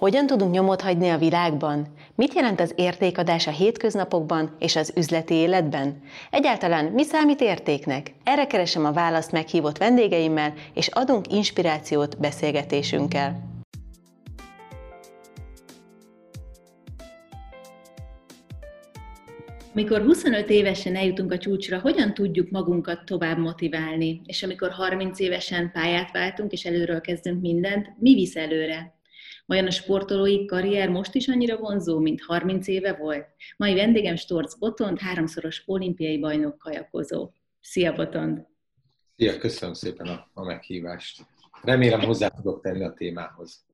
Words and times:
Hogyan 0.00 0.26
tudunk 0.26 0.52
nyomot 0.52 0.80
hagyni 0.80 1.08
a 1.08 1.18
világban? 1.18 1.86
Mit 2.14 2.34
jelent 2.34 2.60
az 2.60 2.72
értékadás 2.76 3.46
a 3.46 3.50
hétköznapokban 3.50 4.56
és 4.58 4.76
az 4.76 4.92
üzleti 4.96 5.34
életben? 5.34 6.02
Egyáltalán 6.30 6.84
mi 6.84 7.02
számít 7.02 7.40
értéknek? 7.40 8.14
Erre 8.24 8.46
keresem 8.46 8.84
a 8.84 8.92
választ 8.92 9.32
meghívott 9.32 9.78
vendégeimmel, 9.78 10.54
és 10.74 10.88
adunk 10.88 11.32
inspirációt 11.32 12.18
beszélgetésünkkel. 12.18 13.62
Mikor 19.72 20.02
25 20.02 20.50
évesen 20.50 20.96
eljutunk 20.96 21.32
a 21.32 21.38
csúcsra, 21.38 21.80
hogyan 21.80 22.14
tudjuk 22.14 22.50
magunkat 22.50 23.04
tovább 23.04 23.38
motiválni? 23.38 24.20
És 24.26 24.42
amikor 24.42 24.70
30 24.70 25.20
évesen 25.20 25.70
pályát 25.72 26.10
váltunk, 26.12 26.52
és 26.52 26.64
előről 26.64 27.00
kezdünk 27.00 27.40
mindent, 27.40 27.86
mi 27.98 28.14
visz 28.14 28.36
előre? 28.36 28.98
Vajon 29.50 29.66
a 29.66 29.70
sportolói 29.70 30.44
karrier 30.44 30.88
most 30.88 31.14
is 31.14 31.28
annyira 31.28 31.56
vonzó, 31.56 31.98
mint 31.98 32.20
30 32.20 32.68
éve 32.68 32.92
volt? 32.92 33.26
Mai 33.56 33.74
vendégem 33.74 34.16
Storc 34.16 34.54
Botond, 34.54 34.98
háromszoros 34.98 35.62
olimpiai 35.66 36.18
bajnok 36.18 36.58
kajakozó. 36.58 37.30
Szia 37.60 37.92
Botond! 37.92 38.46
Szia, 39.16 39.38
köszönöm 39.38 39.74
szépen 39.74 40.06
a, 40.06 40.30
a 40.34 40.44
meghívást. 40.44 41.20
Remélem 41.62 42.00
hozzá 42.00 42.28
tudok 42.28 42.62
tenni 42.62 42.84
a 42.84 42.92
témához. 42.92 43.64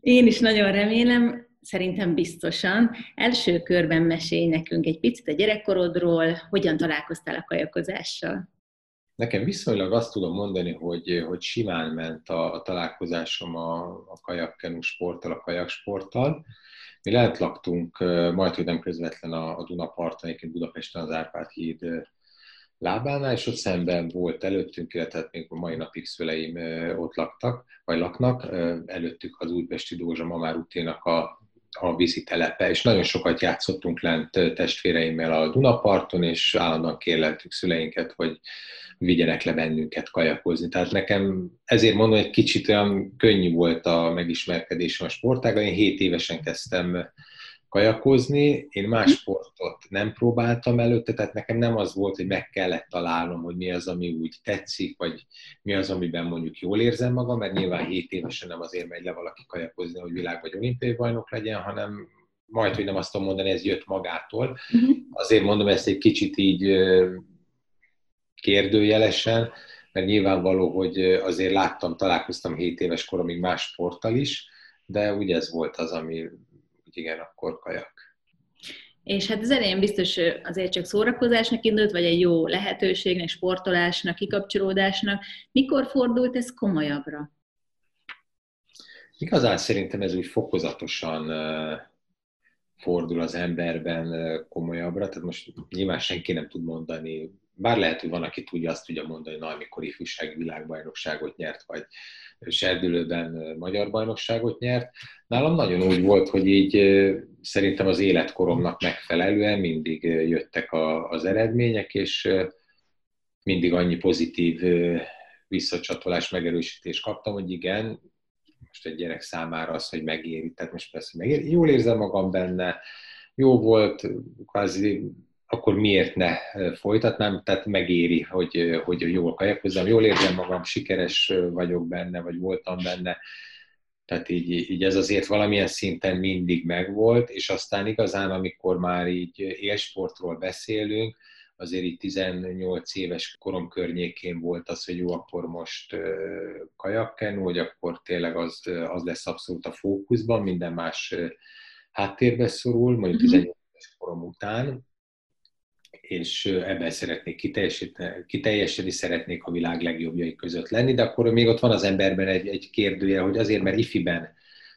Én 0.00 0.26
is 0.26 0.40
nagyon 0.40 0.72
remélem, 0.72 1.46
szerintem 1.60 2.14
biztosan. 2.14 2.90
Első 3.14 3.60
körben 3.60 4.02
mesélj 4.02 4.46
nekünk 4.46 4.86
egy 4.86 5.00
picit 5.00 5.28
a 5.28 5.32
gyerekkorodról, 5.32 6.38
hogyan 6.50 6.76
találkoztál 6.76 7.34
a 7.34 7.44
kajakozással? 7.46 8.48
Nekem 9.18 9.44
viszonylag 9.44 9.92
azt 9.92 10.12
tudom 10.12 10.34
mondani, 10.34 10.72
hogy, 10.72 11.24
hogy 11.26 11.42
simán 11.42 11.90
ment 11.90 12.28
a, 12.28 12.54
a 12.54 12.62
találkozásom 12.62 13.56
a, 13.56 13.86
a 13.88 14.18
kajakkenu 14.22 14.80
sporttal, 14.80 15.32
a 15.32 15.40
kajaksporttal. 15.40 16.44
Mi 17.02 17.10
lent 17.10 17.38
laktunk, 17.38 17.98
majd, 18.34 18.54
hogy 18.54 18.64
nem 18.64 18.80
közvetlen 18.80 19.32
a, 19.32 19.58
a 19.58 19.64
Dunaparton, 19.64 20.28
egyébként 20.28 20.52
Budapesten 20.52 21.02
az 21.02 21.10
Árpád 21.10 21.50
híd 21.50 21.78
lábánál, 22.78 23.32
és 23.32 23.46
ott 23.46 23.54
szemben 23.54 24.08
volt 24.08 24.44
előttünk, 24.44 24.94
illetve 24.94 25.18
hát 25.18 25.32
még 25.32 25.46
a 25.48 25.56
mai 25.56 25.76
napig 25.76 26.06
szüleim 26.06 26.56
ott 26.98 27.14
laktak, 27.14 27.64
vagy 27.84 27.98
laknak, 27.98 28.44
előttük 28.86 29.40
az 29.40 29.50
Újpesti 29.50 29.96
Dózsa 29.96 30.24
Mamár 30.24 30.56
úténak 30.56 31.04
a, 31.04 31.40
a 31.80 31.96
vízi 31.96 32.22
telepe, 32.22 32.68
és 32.70 32.82
nagyon 32.82 33.02
sokat 33.02 33.40
játszottunk 33.40 34.00
lent 34.00 34.30
testvéreimmel 34.54 35.32
a 35.32 35.50
Dunaparton, 35.50 36.22
és 36.22 36.54
állandóan 36.54 36.98
kérleltük 36.98 37.52
szüleinket, 37.52 38.12
hogy 38.16 38.38
vigyenek 38.98 39.42
le 39.42 39.52
bennünket 39.52 40.10
kajakozni. 40.10 40.68
Tehát 40.68 40.90
nekem 40.90 41.50
ezért 41.64 41.94
mondom, 41.94 42.18
hogy 42.18 42.30
kicsit 42.30 42.68
olyan 42.68 43.16
könnyű 43.16 43.52
volt 43.52 43.86
a 43.86 44.12
megismerkedésem 44.14 45.06
a 45.06 45.10
sportággal. 45.10 45.62
Én 45.62 45.72
7 45.72 46.00
évesen 46.00 46.42
kezdtem 46.42 47.08
kajakozni, 47.68 48.66
én 48.70 48.88
más 48.88 49.10
sportot 49.10 49.78
nem 49.88 50.12
próbáltam 50.12 50.78
előtte, 50.78 51.14
tehát 51.14 51.32
nekem 51.32 51.56
nem 51.56 51.76
az 51.76 51.94
volt, 51.94 52.16
hogy 52.16 52.26
meg 52.26 52.48
kellett 52.48 52.86
találnom, 52.90 53.42
hogy 53.42 53.56
mi 53.56 53.70
az, 53.70 53.88
ami 53.88 54.12
úgy 54.12 54.36
tetszik, 54.42 54.98
vagy 54.98 55.26
mi 55.62 55.74
az, 55.74 55.90
amiben 55.90 56.24
mondjuk 56.24 56.58
jól 56.58 56.80
érzem 56.80 57.12
magam, 57.12 57.38
mert 57.38 57.52
nyilván 57.52 57.86
7 57.86 58.12
évesen 58.12 58.48
nem 58.48 58.60
azért 58.60 58.88
megy 58.88 59.04
le 59.04 59.12
valaki 59.12 59.44
kajakozni, 59.46 60.00
hogy 60.00 60.12
világ 60.12 60.40
vagy 60.40 60.56
olimpiai 60.56 60.92
bajnok 60.92 61.30
legyen, 61.30 61.60
hanem 61.60 62.08
majd, 62.46 62.74
hogy 62.74 62.84
nem 62.84 62.96
azt 62.96 63.12
tudom 63.12 63.26
mondani, 63.26 63.50
ez 63.50 63.64
jött 63.64 63.86
magától. 63.86 64.58
Mhm. 64.72 64.90
Azért 65.10 65.44
mondom 65.44 65.68
ezt 65.68 65.86
egy 65.86 65.98
kicsit 65.98 66.36
így 66.36 66.78
kérdőjelesen, 68.34 69.52
mert 69.92 70.06
nyilvánvaló, 70.06 70.70
hogy 70.70 71.02
azért 71.02 71.52
láttam, 71.52 71.96
találkoztam 71.96 72.56
7 72.56 72.80
éves 72.80 73.04
koromig 73.04 73.40
más 73.40 73.62
sporttal 73.62 74.14
is, 74.16 74.48
de 74.86 75.14
ugye 75.14 75.36
ez 75.36 75.50
volt 75.50 75.76
az, 75.76 75.92
ami 75.92 76.28
úgy 76.88 76.96
igen, 76.96 77.18
akkor 77.18 77.58
kajak. 77.58 77.92
És 79.02 79.26
hát 79.26 79.40
az 79.40 79.50
elején 79.50 79.80
biztos 79.80 80.16
azért 80.42 80.72
csak 80.72 80.84
szórakozásnak 80.84 81.64
indult, 81.64 81.90
vagy 81.90 82.04
egy 82.04 82.20
jó 82.20 82.46
lehetőségnek, 82.46 83.28
sportolásnak, 83.28 84.14
kikapcsolódásnak. 84.14 85.24
Mikor 85.52 85.86
fordult 85.86 86.36
ez 86.36 86.54
komolyabbra? 86.54 87.32
Igazán 89.18 89.56
szerintem 89.56 90.02
ez 90.02 90.14
úgy 90.14 90.26
fokozatosan 90.26 91.30
fordul 92.76 93.20
az 93.20 93.34
emberben 93.34 94.46
komolyabbra, 94.48 95.08
tehát 95.08 95.24
most 95.24 95.52
nyilván 95.68 95.98
senki 95.98 96.32
nem 96.32 96.48
tud 96.48 96.64
mondani 96.64 97.30
bár 97.60 97.78
lehet, 97.78 98.00
hogy 98.00 98.10
van, 98.10 98.22
aki 98.22 98.44
tudja, 98.44 98.70
azt 98.70 98.86
tudja 98.86 99.06
mondani, 99.06 99.36
hogy 99.36 99.44
na, 99.44 99.54
amikor 99.54 99.84
ifjúsági 99.84 100.34
világbajnokságot 100.34 101.36
nyert, 101.36 101.62
vagy 101.66 101.86
serdülőben 102.46 103.56
magyar 103.58 103.90
bajnokságot 103.90 104.58
nyert. 104.58 104.90
Nálam 105.26 105.54
nagyon 105.54 105.82
úgy 105.82 106.02
volt, 106.02 106.28
hogy 106.28 106.46
így 106.46 106.70
szerintem 107.42 107.86
az 107.86 107.98
életkoromnak 107.98 108.80
megfelelően 108.82 109.58
mindig 109.58 110.02
jöttek 110.02 110.72
a, 110.72 111.08
az 111.08 111.24
eredmények, 111.24 111.94
és 111.94 112.28
mindig 113.42 113.72
annyi 113.72 113.96
pozitív 113.96 114.60
visszacsatolás, 115.48 116.30
megerősítést 116.30 117.02
kaptam, 117.02 117.32
hogy 117.32 117.50
igen, 117.50 118.00
most 118.68 118.86
egy 118.86 118.94
gyerek 118.94 119.20
számára 119.20 119.72
az, 119.72 119.88
hogy 119.88 120.02
megéri, 120.02 120.52
tehát 120.52 120.72
most 120.72 120.90
persze 120.90 121.18
megéri, 121.18 121.50
jól 121.50 121.68
érzem 121.68 121.96
magam 121.96 122.30
benne, 122.30 122.80
jó 123.34 123.60
volt, 123.60 124.08
kvázi 124.46 125.10
akkor 125.58 125.74
miért 125.74 126.14
ne 126.14 126.36
folytatnám, 126.74 127.42
tehát 127.44 127.66
megéri, 127.66 128.20
hogy, 128.20 128.80
hogy 128.84 129.00
jól 129.00 129.34
kajakozzam, 129.34 129.86
jól 129.86 130.04
érzem 130.04 130.34
magam, 130.34 130.62
sikeres 130.62 131.32
vagyok 131.50 131.88
benne, 131.88 132.20
vagy 132.20 132.38
voltam 132.38 132.76
benne, 132.82 133.16
tehát 134.04 134.28
így, 134.28 134.70
így 134.70 134.84
ez 134.84 134.96
azért 134.96 135.26
valamilyen 135.26 135.66
szinten 135.66 136.16
mindig 136.16 136.64
megvolt, 136.64 137.30
és 137.30 137.48
aztán 137.48 137.86
igazán, 137.86 138.30
amikor 138.30 138.78
már 138.78 139.08
így 139.08 139.40
élsportról 139.40 140.36
beszélünk, 140.36 141.16
azért 141.56 141.84
így 141.84 141.98
18 141.98 142.94
éves 142.94 143.36
korom 143.38 143.68
környékén 143.68 144.40
volt 144.40 144.68
az, 144.68 144.84
hogy 144.84 144.96
jó, 144.96 145.12
akkor 145.12 145.46
most 145.46 145.96
kajakken, 146.76 147.38
hogy 147.38 147.58
akkor 147.58 148.02
tényleg 148.02 148.36
az, 148.36 148.62
az 148.88 149.04
lesz 149.04 149.26
abszolút 149.26 149.66
a 149.66 149.72
fókuszban, 149.72 150.42
minden 150.42 150.72
más 150.72 151.14
háttérbe 151.92 152.48
szorul, 152.48 152.98
mondjuk 152.98 153.20
18 153.20 153.44
mhm. 153.46 153.56
éves 153.72 153.94
korom 153.98 154.22
után, 154.22 154.86
és 156.08 156.46
ebben 156.46 156.90
szeretnék 156.90 157.36
kiteljesedni, 158.26 158.90
szeretnék 158.90 159.44
a 159.44 159.50
világ 159.50 159.82
legjobbjai 159.82 160.34
között 160.34 160.68
lenni, 160.68 160.94
de 160.94 161.02
akkor 161.02 161.32
még 161.32 161.46
ott 161.46 161.60
van 161.60 161.70
az 161.70 161.82
emberben 161.82 162.28
egy, 162.28 162.48
egy 162.48 162.70
kérdője, 162.70 163.20
hogy 163.20 163.38
azért, 163.38 163.62
mert 163.62 163.78
ifiben 163.78 164.28